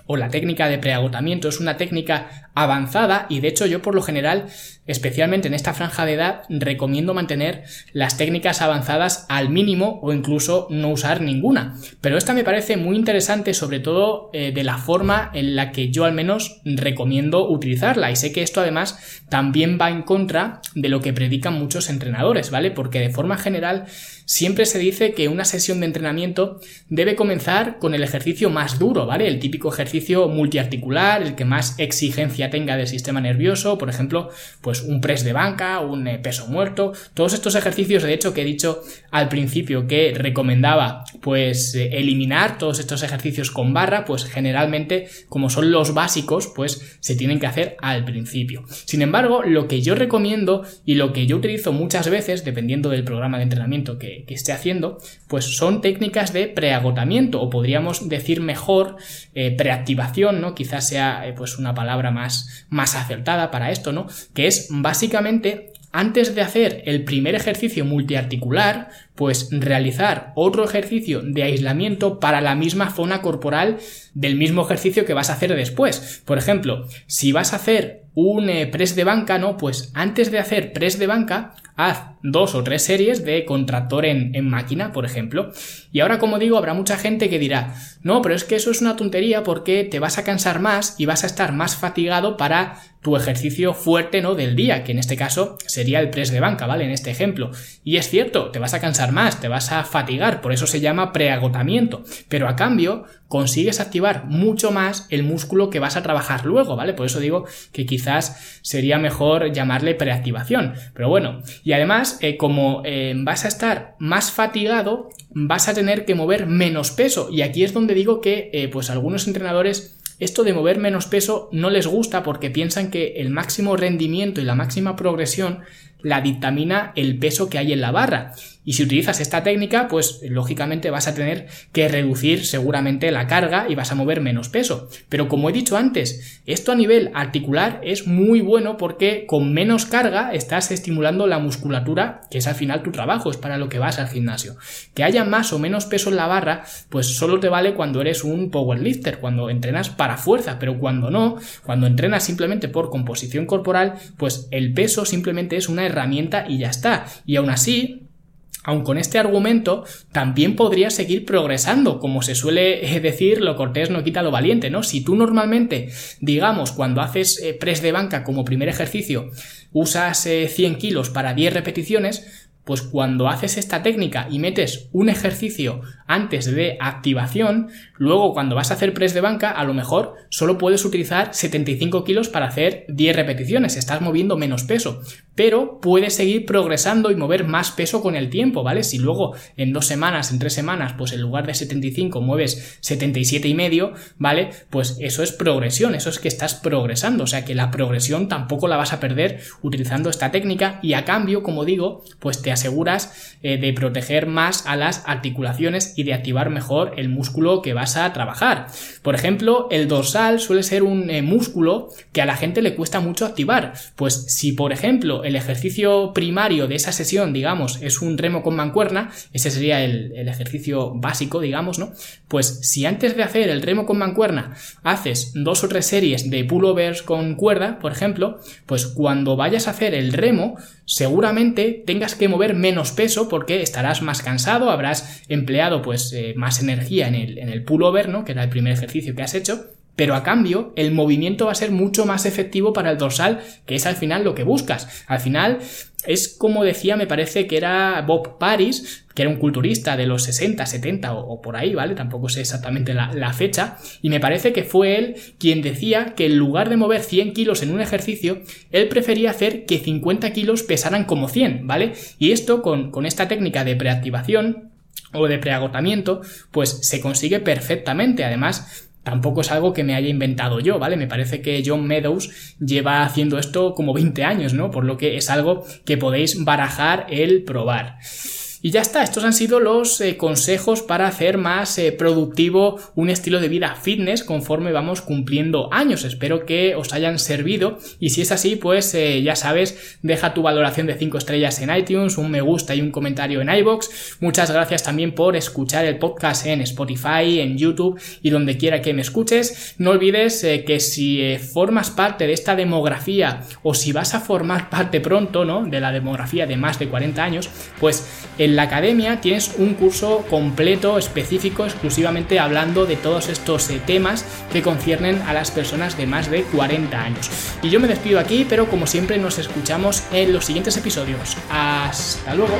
o 0.05 0.17
la 0.17 0.29
técnica 0.29 0.67
de 0.67 0.77
preagotamiento 0.77 1.49
es 1.49 1.59
una 1.59 1.77
técnica 1.77 2.49
avanzada 2.55 3.25
y 3.29 3.39
de 3.39 3.47
hecho 3.47 3.65
yo 3.65 3.81
por 3.81 3.95
lo 3.95 4.01
general 4.01 4.47
especialmente 4.85 5.47
en 5.47 5.53
esta 5.53 5.73
franja 5.73 6.05
de 6.05 6.13
edad, 6.13 6.41
recomiendo 6.49 7.13
mantener 7.13 7.63
las 7.93 8.17
técnicas 8.17 8.61
avanzadas 8.61 9.25
al 9.29 9.49
mínimo 9.49 9.99
o 10.01 10.11
incluso 10.13 10.67
no 10.69 10.89
usar 10.89 11.21
ninguna. 11.21 11.75
Pero 12.01 12.17
esta 12.17 12.33
me 12.33 12.43
parece 12.43 12.77
muy 12.77 12.95
interesante, 12.95 13.53
sobre 13.53 13.79
todo 13.79 14.29
eh, 14.33 14.51
de 14.53 14.63
la 14.63 14.77
forma 14.77 15.31
en 15.33 15.55
la 15.55 15.71
que 15.71 15.89
yo 15.89 16.05
al 16.05 16.13
menos 16.13 16.61
recomiendo 16.65 17.49
utilizarla. 17.49 18.11
Y 18.11 18.15
sé 18.15 18.31
que 18.31 18.43
esto 18.43 18.61
además 18.61 19.23
también 19.29 19.77
va 19.79 19.89
en 19.89 20.03
contra 20.03 20.61
de 20.75 20.89
lo 20.89 21.01
que 21.01 21.13
predican 21.13 21.53
muchos 21.53 21.89
entrenadores, 21.89 22.51
¿vale? 22.51 22.71
Porque 22.71 22.99
de 22.99 23.09
forma 23.09 23.37
general 23.37 23.85
siempre 24.25 24.65
se 24.65 24.79
dice 24.79 25.13
que 25.13 25.27
una 25.27 25.45
sesión 25.45 25.79
de 25.79 25.85
entrenamiento 25.85 26.59
debe 26.89 27.15
comenzar 27.15 27.79
con 27.79 27.93
el 27.93 28.03
ejercicio 28.03 28.49
más 28.49 28.79
duro, 28.79 29.05
¿vale? 29.05 29.27
El 29.27 29.39
típico 29.39 29.71
ejercicio 29.71 30.27
multiarticular, 30.27 31.21
el 31.21 31.35
que 31.35 31.45
más 31.45 31.75
exigencia 31.77 32.49
tenga 32.49 32.77
del 32.77 32.87
sistema 32.87 33.21
nervioso, 33.21 33.77
por 33.77 33.89
ejemplo, 33.89 34.29
pues 34.61 34.72
pues 34.73 34.81
un 34.81 35.01
press 35.01 35.23
de 35.23 35.33
banca, 35.33 35.81
un 35.81 36.07
eh, 36.07 36.17
peso 36.17 36.47
muerto, 36.47 36.93
todos 37.13 37.35
estos 37.35 37.53
ejercicios 37.53 38.01
de 38.01 38.11
hecho 38.11 38.33
que 38.33 38.41
he 38.41 38.43
dicho 38.43 38.81
al 39.11 39.29
principio 39.29 39.85
que 39.85 40.15
recomendaba 40.17 41.03
pues 41.21 41.75
eh, 41.75 41.89
eliminar 41.99 42.57
todos 42.57 42.79
estos 42.79 43.03
ejercicios 43.03 43.51
con 43.51 43.71
barra, 43.71 44.03
pues 44.03 44.25
generalmente 44.25 45.09
como 45.29 45.51
son 45.51 45.69
los 45.69 45.93
básicos 45.93 46.51
pues 46.55 46.97
se 47.01 47.15
tienen 47.15 47.39
que 47.39 47.45
hacer 47.45 47.77
al 47.81 48.03
principio. 48.03 48.63
Sin 48.67 49.03
embargo, 49.03 49.43
lo 49.43 49.67
que 49.67 49.83
yo 49.83 49.93
recomiendo 49.93 50.63
y 50.85 50.95
lo 50.95 51.13
que 51.13 51.27
yo 51.27 51.37
utilizo 51.37 51.71
muchas 51.71 52.09
veces, 52.09 52.43
dependiendo 52.43 52.89
del 52.89 53.03
programa 53.03 53.37
de 53.37 53.43
entrenamiento 53.43 53.99
que, 53.99 54.25
esté 54.33 54.51
haciendo, 54.51 54.97
pues 55.27 55.55
son 55.57 55.81
técnicas 55.81 56.33
de 56.33 56.47
preagotamiento 56.47 57.39
o 57.39 57.51
podríamos 57.51 58.09
decir 58.09 58.41
mejor 58.41 58.95
eh, 59.35 59.55
preactivación, 59.55 60.41
¿no? 60.41 60.55
Quizás 60.55 60.87
sea 60.87 61.31
pues 61.37 61.59
una 61.59 61.75
palabra 61.75 62.09
más, 62.09 62.65
más 62.69 62.95
acertada 62.95 63.51
para 63.51 63.69
esto, 63.69 63.91
¿no? 63.91 64.07
Que 64.33 64.47
es 64.47 64.62
básicamente 64.69 65.73
antes 65.93 66.33
de 66.33 66.41
hacer 66.41 66.81
el 66.85 67.03
primer 67.03 67.35
ejercicio 67.35 67.85
multiarticular, 67.85 68.89
pues 69.13 69.49
realizar 69.51 70.33
otro 70.35 70.65
ejercicio 70.65 71.21
de 71.21 71.43
aislamiento 71.43 72.19
para 72.19 72.41
la 72.41 72.55
misma 72.55 72.89
zona 72.89 73.21
corporal 73.21 73.77
del 74.15 74.35
mismo 74.35 74.65
ejercicio 74.65 75.05
que 75.05 75.13
vas 75.13 75.29
a 75.29 75.33
hacer 75.33 75.55
después. 75.55 76.23
Por 76.25 76.39
ejemplo, 76.39 76.87
si 77.05 77.31
vas 77.31 77.53
a 77.53 77.57
hacer 77.57 78.05
un 78.15 78.49
eh, 78.49 78.65
press 78.65 78.95
de 78.95 79.03
banca, 79.03 79.37
¿no? 79.37 79.55
Pues 79.55 79.91
antes 79.93 80.31
de 80.31 80.39
hacer 80.39 80.73
press 80.73 80.97
de 80.97 81.05
banca, 81.05 81.53
haz 81.75 82.01
dos 82.23 82.55
o 82.55 82.63
tres 82.63 82.81
series 82.81 83.23
de 83.23 83.45
contractor 83.45 84.05
en, 84.05 84.33
en, 84.35 84.49
máquina, 84.49 84.91
por 84.91 85.05
ejemplo. 85.05 85.51
Y 85.91 85.99
ahora, 85.99 86.17
como 86.17 86.39
digo, 86.39 86.57
habrá 86.57 86.73
mucha 86.73 86.97
gente 86.97 87.29
que 87.29 87.37
dirá, 87.37 87.75
no, 88.03 88.21
pero 88.21 88.35
es 88.35 88.43
que 88.43 88.55
eso 88.55 88.69
es 88.69 88.81
una 88.81 88.95
tontería 88.95 89.43
porque 89.43 89.83
te 89.85 89.99
vas 89.99 90.17
a 90.17 90.23
cansar 90.23 90.59
más 90.59 90.95
y 90.97 91.05
vas 91.05 91.23
a 91.23 91.27
estar 91.27 91.53
más 91.53 91.75
fatigado 91.75 92.37
para 92.37 92.81
tu 93.03 93.17
ejercicio 93.17 93.73
fuerte, 93.73 94.21
¿no? 94.21 94.33
Del 94.33 94.55
día, 94.55 94.83
que 94.83 94.93
en 94.93 94.99
este 94.99 95.17
caso 95.17 95.57
sería 95.67 95.99
el 95.99 96.09
press 96.09 96.31
de 96.31 96.39
banca, 96.39 96.65
¿vale? 96.65 96.85
En 96.85 96.91
este 96.91 97.11
ejemplo. 97.11 97.51
Y 97.83 97.97
es 97.97 98.09
cierto, 98.09 98.49
te 98.49 98.59
vas 98.59 98.73
a 98.73 98.79
cansar 98.79 99.11
más, 99.11 99.41
te 99.41 99.49
vas 99.49 99.71
a 99.71 99.83
fatigar, 99.83 100.41
por 100.41 100.53
eso 100.53 100.67
se 100.67 100.79
llama 100.79 101.11
preagotamiento. 101.11 102.03
Pero 102.29 102.47
a 102.47 102.55
cambio, 102.55 103.03
consigues 103.27 103.79
activar 103.79 104.25
mucho 104.25 104.71
más 104.71 105.07
el 105.09 105.23
músculo 105.23 105.69
que 105.69 105.79
vas 105.79 105.97
a 105.97 106.01
trabajar 106.03 106.45
luego, 106.45 106.75
¿vale? 106.75 106.93
Por 106.93 107.05
eso 107.05 107.19
digo 107.19 107.45
que 107.73 107.85
quizás 107.85 108.59
sería 108.61 108.97
mejor 108.99 109.51
llamarle 109.51 109.95
preactivación. 109.95 110.73
Pero 110.93 111.09
bueno, 111.09 111.41
y 111.63 111.73
además, 111.73 112.17
eh, 112.21 112.37
como 112.37 112.83
eh, 112.85 113.13
vas 113.17 113.43
a 113.43 113.49
estar 113.49 113.95
más 113.99 114.31
fatigado, 114.31 115.09
vas 115.33 115.67
a 115.67 115.73
tener 115.73 116.05
que 116.05 116.15
mover 116.15 116.47
menos 116.47 116.91
peso. 116.91 117.29
Y 117.31 117.41
aquí 117.41 117.63
es 117.63 117.73
donde 117.73 117.93
digo 117.93 118.21
que, 118.21 118.49
eh, 118.53 118.67
pues 118.67 118.89
algunos 118.89 119.27
entrenadores 119.27 119.99
esto 120.19 120.43
de 120.43 120.53
mover 120.53 120.77
menos 120.77 121.07
peso 121.07 121.49
no 121.51 121.69
les 121.69 121.87
gusta 121.87 122.23
porque 122.23 122.49
piensan 122.49 122.91
que 122.91 123.15
el 123.17 123.29
máximo 123.29 123.75
rendimiento 123.75 124.41
y 124.41 124.45
la 124.45 124.55
máxima 124.55 124.95
progresión 124.95 125.59
la 126.01 126.21
dictamina 126.21 126.91
el 126.95 127.17
peso 127.17 127.49
que 127.49 127.57
hay 127.57 127.73
en 127.73 127.81
la 127.81 127.91
barra. 127.91 128.33
Y 128.65 128.73
si 128.73 128.83
utilizas 128.83 129.19
esta 129.19 129.43
técnica, 129.43 129.87
pues 129.87 130.21
lógicamente 130.23 130.89
vas 130.89 131.07
a 131.07 131.15
tener 131.15 131.47
que 131.71 131.87
reducir 131.87 132.45
seguramente 132.45 133.11
la 133.11 133.27
carga 133.27 133.65
y 133.69 133.75
vas 133.75 133.91
a 133.91 133.95
mover 133.95 134.21
menos 134.21 134.49
peso. 134.49 134.89
Pero 135.09 135.27
como 135.27 135.49
he 135.49 135.53
dicho 135.53 135.77
antes, 135.77 136.41
esto 136.45 136.71
a 136.71 136.75
nivel 136.75 137.11
articular 137.13 137.81
es 137.83 138.07
muy 138.07 138.41
bueno 138.41 138.77
porque 138.77 139.25
con 139.25 139.53
menos 139.53 139.85
carga 139.85 140.33
estás 140.33 140.71
estimulando 140.71 141.27
la 141.27 141.39
musculatura, 141.39 142.21
que 142.31 142.37
es 142.37 142.47
al 142.47 142.55
final 142.55 142.83
tu 142.83 142.91
trabajo, 142.91 143.31
es 143.31 143.37
para 143.37 143.57
lo 143.57 143.69
que 143.69 143.79
vas 143.79 143.99
al 143.99 144.09
gimnasio. 144.09 144.55
Que 144.93 145.03
haya 145.03 145.25
más 145.25 145.53
o 145.53 145.59
menos 145.59 145.85
peso 145.85 146.09
en 146.09 146.15
la 146.15 146.27
barra, 146.27 146.63
pues 146.89 147.07
solo 147.17 147.39
te 147.39 147.49
vale 147.49 147.73
cuando 147.73 148.01
eres 148.01 148.23
un 148.23 148.49
powerlifter, 148.49 149.19
cuando 149.19 149.49
entrenas 149.49 149.89
para 149.89 150.17
fuerza, 150.17 150.57
pero 150.59 150.79
cuando 150.79 151.09
no, 151.09 151.37
cuando 151.63 151.87
entrenas 151.87 152.23
simplemente 152.23 152.67
por 152.69 152.89
composición 152.89 153.45
corporal, 153.45 153.95
pues 154.17 154.47
el 154.51 154.73
peso 154.73 155.05
simplemente 155.05 155.57
es 155.57 155.69
una 155.69 155.85
herramienta 155.85 156.45
y 156.47 156.59
ya 156.59 156.69
está. 156.69 157.05
Y 157.25 157.35
aún 157.35 157.49
así, 157.49 158.07
aun 158.63 158.83
con 158.83 158.97
este 158.97 159.19
argumento, 159.19 159.83
también 160.11 160.55
podrías 160.55 160.93
seguir 160.93 161.25
progresando. 161.25 161.99
Como 161.99 162.21
se 162.21 162.35
suele 162.35 162.95
eh, 162.95 162.99
decir, 162.99 163.41
lo 163.41 163.55
cortés 163.55 163.89
no 163.89 164.03
quita 164.03 164.23
lo 164.23 164.31
valiente, 164.31 164.69
¿no? 164.69 164.83
Si 164.83 165.03
tú 165.03 165.15
normalmente, 165.15 165.89
digamos, 166.21 166.71
cuando 166.71 167.01
haces 167.01 167.41
eh, 167.41 167.53
press 167.53 167.81
de 167.81 167.91
banca 167.91 168.23
como 168.23 168.45
primer 168.45 168.69
ejercicio, 168.69 169.29
usas 169.71 170.19
100 170.19 170.77
kilos 170.77 171.09
para 171.09 171.33
10 171.33 171.53
repeticiones, 171.53 172.49
pues 172.65 172.81
cuando 172.81 173.27
haces 173.27 173.57
esta 173.57 173.83
técnica 173.83 174.27
y 174.29 174.39
metes 174.39 174.89
un 174.91 175.09
ejercicio 175.09 175.81
antes 176.07 176.45
de 176.53 176.77
activación, 176.79 177.69
luego 177.97 178.33
cuando 178.33 178.55
vas 178.55 178.71
a 178.71 178.75
hacer 178.75 178.93
press 178.93 179.13
de 179.13 179.21
banca, 179.21 179.51
a 179.51 179.63
lo 179.63 179.73
mejor 179.73 180.15
solo 180.29 180.57
puedes 180.57 180.85
utilizar 180.85 181.33
75 181.33 182.03
kilos 182.03 182.29
para 182.29 182.47
hacer 182.47 182.85
10 182.89 183.15
repeticiones, 183.15 183.75
estás 183.77 184.01
moviendo 184.01 184.37
menos 184.37 184.63
peso, 184.63 185.01
pero 185.35 185.79
puedes 185.81 186.15
seguir 186.15 186.45
progresando 186.45 187.11
y 187.11 187.15
mover 187.15 187.45
más 187.45 187.71
peso 187.71 188.01
con 188.01 188.15
el 188.15 188.29
tiempo, 188.29 188.63
¿vale? 188.63 188.83
Si 188.83 188.99
luego 188.99 189.35
en 189.57 189.73
dos 189.73 189.87
semanas, 189.87 190.31
en 190.31 190.39
tres 190.39 190.53
semanas, 190.53 190.93
pues 190.97 191.11
en 191.13 191.21
lugar 191.21 191.47
de 191.47 191.53
75 191.53 192.21
mueves 192.21 192.77
77 192.81 193.47
y 193.47 193.53
medio, 193.53 193.93
¿vale? 194.17 194.51
Pues 194.69 194.97
eso 194.99 195.23
es 195.23 195.31
progresión, 195.31 195.95
eso 195.95 196.09
es 196.09 196.19
que 196.19 196.27
estás 196.27 196.55
progresando, 196.55 197.23
o 197.23 197.27
sea 197.27 197.45
que 197.45 197.55
la 197.55 197.71
progresión 197.71 198.27
tampoco 198.27 198.67
la 198.67 198.77
vas 198.77 198.93
a 198.93 198.99
perder 198.99 199.41
utilizando 199.61 200.09
esta 200.09 200.31
técnica 200.31 200.79
y 200.81 200.93
a 200.93 201.05
cambio, 201.05 201.43
como 201.43 201.65
digo, 201.65 202.03
pues 202.19 202.41
te 202.41 202.52
aseguras 202.53 203.37
eh, 203.43 203.57
de 203.57 203.73
proteger 203.73 204.27
más 204.27 204.65
a 204.65 204.75
las 204.75 205.03
articulaciones 205.05 205.93
y 205.97 206.03
de 206.03 206.13
activar 206.13 206.49
mejor 206.49 206.93
el 206.97 207.09
músculo 207.09 207.61
que 207.61 207.73
vas 207.73 207.97
a 207.97 208.11
trabajar. 208.13 208.67
Por 209.01 209.15
ejemplo, 209.15 209.67
el 209.71 209.87
dorsal 209.87 210.39
suele 210.39 210.63
ser 210.63 210.83
un 210.83 211.09
eh, 211.09 211.21
músculo 211.21 211.89
que 212.11 212.21
a 212.21 212.25
la 212.25 212.35
gente 212.35 212.61
le 212.61 212.75
cuesta 212.75 212.99
mucho 212.99 213.25
activar. 213.25 213.73
Pues 213.95 214.25
si, 214.27 214.53
por 214.53 214.71
ejemplo, 214.71 215.23
el 215.23 215.35
ejercicio 215.35 216.13
primario 216.13 216.67
de 216.67 216.75
esa 216.75 216.91
sesión, 216.91 217.33
digamos, 217.33 217.81
es 217.81 218.01
un 218.01 218.17
remo 218.17 218.43
con 218.43 218.55
mancuerna, 218.55 219.11
ese 219.33 219.51
sería 219.51 219.83
el, 219.83 220.13
el 220.15 220.27
ejercicio 220.27 220.93
básico, 220.95 221.39
digamos, 221.39 221.79
¿no? 221.79 221.91
Pues 222.27 222.59
si 222.61 222.85
antes 222.85 223.15
de 223.15 223.23
hacer 223.23 223.49
el 223.49 223.61
remo 223.61 223.85
con 223.85 223.97
mancuerna 223.97 224.55
haces 224.83 225.31
dos 225.35 225.63
o 225.63 225.67
tres 225.67 225.85
series 225.85 226.29
de 226.29 226.43
pullovers 226.43 227.01
con 227.03 227.35
cuerda, 227.35 227.79
por 227.79 227.91
ejemplo, 227.91 228.39
pues 228.65 228.87
cuando 228.87 229.35
vayas 229.35 229.67
a 229.67 229.71
hacer 229.71 229.93
el 229.93 230.13
remo, 230.13 230.55
seguramente 230.85 231.83
tengas 231.85 232.15
que 232.15 232.27
mover 232.27 232.42
menos 232.53 232.91
peso 232.91 233.29
porque 233.29 233.61
estarás 233.61 234.01
más 234.01 234.21
cansado, 234.21 234.69
habrás 234.69 235.21
empleado 235.29 235.81
pues 235.81 236.11
eh, 236.13 236.33
más 236.35 236.61
energía 236.61 237.07
en 237.07 237.15
el, 237.15 237.37
en 237.37 237.49
el 237.49 237.63
pullover, 237.63 238.09
¿no? 238.09 238.25
Que 238.25 238.33
era 238.33 238.43
el 238.43 238.49
primer 238.49 238.73
ejercicio 238.73 239.15
que 239.15 239.23
has 239.23 239.33
hecho. 239.33 239.72
Pero 239.95 240.15
a 240.15 240.23
cambio, 240.23 240.73
el 240.75 240.91
movimiento 240.91 241.45
va 241.45 241.51
a 241.51 241.55
ser 241.55 241.71
mucho 241.71 242.05
más 242.05 242.25
efectivo 242.25 242.73
para 242.73 242.91
el 242.91 242.97
dorsal, 242.97 243.41
que 243.65 243.75
es 243.75 243.85
al 243.85 243.95
final 243.95 244.23
lo 244.23 244.33
que 244.33 244.43
buscas. 244.43 245.03
Al 245.07 245.19
final, 245.19 245.59
es 246.05 246.27
como 246.27 246.63
decía, 246.63 246.97
me 246.97 247.07
parece 247.07 247.47
que 247.47 247.57
era 247.57 248.01
Bob 248.01 248.37
Paris, 248.39 249.05
que 249.13 249.21
era 249.21 249.29
un 249.29 249.37
culturista 249.37 249.95
de 249.95 250.07
los 250.07 250.23
60, 250.23 250.65
70 250.65 251.13
o, 251.13 251.41
por 251.41 251.55
ahí, 251.55 251.75
¿vale? 251.75 251.93
Tampoco 251.93 252.27
sé 252.27 252.41
exactamente 252.41 252.93
la, 252.93 253.33
fecha. 253.33 253.77
Y 254.01 254.09
me 254.09 254.19
parece 254.19 254.51
que 254.51 254.63
fue 254.63 254.97
él 254.97 255.15
quien 255.37 255.61
decía 255.61 256.13
que 256.15 256.25
en 256.25 256.37
lugar 256.37 256.69
de 256.69 256.77
mover 256.77 257.01
100 257.01 257.33
kilos 257.33 257.61
en 257.61 257.71
un 257.71 257.79
ejercicio, 257.79 258.41
él 258.71 258.87
prefería 258.87 259.29
hacer 259.29 259.65
que 259.65 259.79
50 259.79 260.33
kilos 260.33 260.63
pesaran 260.63 261.05
como 261.05 261.29
100, 261.29 261.67
¿vale? 261.67 261.93
Y 262.17 262.31
esto 262.31 262.61
con, 262.61 262.91
con 262.91 263.05
esta 263.05 263.27
técnica 263.27 263.63
de 263.63 263.75
preactivación 263.75 264.71
o 265.13 265.27
de 265.27 265.37
preagotamiento, 265.37 266.21
pues 266.51 266.79
se 266.81 266.99
consigue 266.99 267.39
perfectamente. 267.39 268.23
Además, 268.23 268.89
Tampoco 269.03 269.41
es 269.41 269.51
algo 269.51 269.73
que 269.73 269.83
me 269.83 269.95
haya 269.95 270.07
inventado 270.07 270.59
yo, 270.59 270.79
¿vale? 270.79 270.95
Me 270.95 271.07
parece 271.07 271.41
que 271.41 271.61
John 271.65 271.85
Meadows 271.85 272.55
lleva 272.59 273.03
haciendo 273.03 273.37
esto 273.37 273.75
como 273.75 273.93
20 273.93 274.23
años, 274.23 274.53
¿no? 274.53 274.71
Por 274.71 274.85
lo 274.85 274.97
que 274.97 275.17
es 275.17 275.29
algo 275.29 275.65
que 275.85 275.97
podéis 275.97 276.43
barajar 276.43 277.07
el 277.09 277.43
probar. 277.43 277.97
Y 278.65 278.71
ya 278.71 278.79
está, 278.79 279.03
estos 279.03 279.25
han 279.25 279.33
sido 279.33 279.59
los 279.59 279.99
eh, 279.99 280.15
consejos 280.15 280.81
para 280.81 281.05
hacer 281.05 281.37
más 281.37 281.77
eh, 281.77 281.91
productivo 281.91 282.79
un 282.95 283.09
estilo 283.09 283.41
de 283.41 283.49
vida 283.49 283.75
fitness 283.75 284.23
conforme 284.23 284.71
vamos 284.71 285.01
cumpliendo 285.01 285.67
años. 285.73 286.05
Espero 286.05 286.45
que 286.45 286.73
os 286.73 286.93
hayan 286.93 287.19
servido 287.19 287.77
y 287.99 288.11
si 288.11 288.21
es 288.21 288.31
así, 288.31 288.55
pues 288.55 288.95
eh, 288.95 289.21
ya 289.21 289.35
sabes, 289.35 289.97
deja 290.01 290.33
tu 290.33 290.43
valoración 290.43 290.87
de 290.87 290.95
5 290.95 291.17
estrellas 291.17 291.59
en 291.59 291.75
iTunes, 291.75 292.17
un 292.17 292.31
me 292.31 292.39
gusta 292.39 292.73
y 292.73 292.79
un 292.79 292.91
comentario 292.91 293.41
en 293.41 293.53
iBox. 293.53 294.19
Muchas 294.21 294.49
gracias 294.49 294.81
también 294.81 295.13
por 295.13 295.35
escuchar 295.35 295.83
el 295.83 295.99
podcast 295.99 296.45
en 296.45 296.61
Spotify, 296.61 297.41
en 297.41 297.57
YouTube 297.57 297.99
y 298.21 298.29
donde 298.29 298.55
quiera 298.55 298.81
que 298.81 298.93
me 298.93 299.01
escuches. 299.01 299.75
No 299.77 299.91
olvides 299.91 300.39
que 300.65 300.79
si 300.79 301.37
formas 301.37 301.91
parte 301.91 302.27
de 302.27 302.33
esta 302.33 302.55
demografía 302.55 303.41
o 303.61 303.73
si 303.73 303.91
vas 303.91 304.15
a 304.15 304.21
formar 304.21 304.69
parte 304.69 305.01
pronto, 305.01 305.43
¿no? 305.43 305.65
De 305.65 305.81
la 305.81 305.91
demografía 305.91 306.47
de 306.47 306.55
más 306.55 306.79
de 306.79 306.87
40 306.87 307.21
años, 307.21 307.49
pues 307.81 308.07
el 308.37 308.52
la 308.55 308.63
academia 308.63 309.21
tienes 309.21 309.55
un 309.57 309.73
curso 309.73 310.25
completo, 310.29 310.97
específico, 310.97 311.65
exclusivamente 311.65 312.39
hablando 312.39 312.85
de 312.85 312.95
todos 312.95 313.29
estos 313.29 313.69
eh, 313.69 313.81
temas 313.85 314.25
que 314.51 314.61
conciernen 314.61 315.21
a 315.23 315.33
las 315.33 315.51
personas 315.51 315.97
de 315.97 316.05
más 316.05 316.29
de 316.29 316.43
40 316.43 317.01
años. 317.01 317.29
Y 317.61 317.69
yo 317.69 317.79
me 317.79 317.87
despido 317.87 318.19
aquí, 318.19 318.45
pero 318.47 318.67
como 318.67 318.87
siempre 318.87 319.17
nos 319.17 319.39
escuchamos 319.39 320.03
en 320.11 320.33
los 320.33 320.45
siguientes 320.45 320.77
episodios. 320.77 321.37
Hasta 321.49 322.35
luego. 322.35 322.57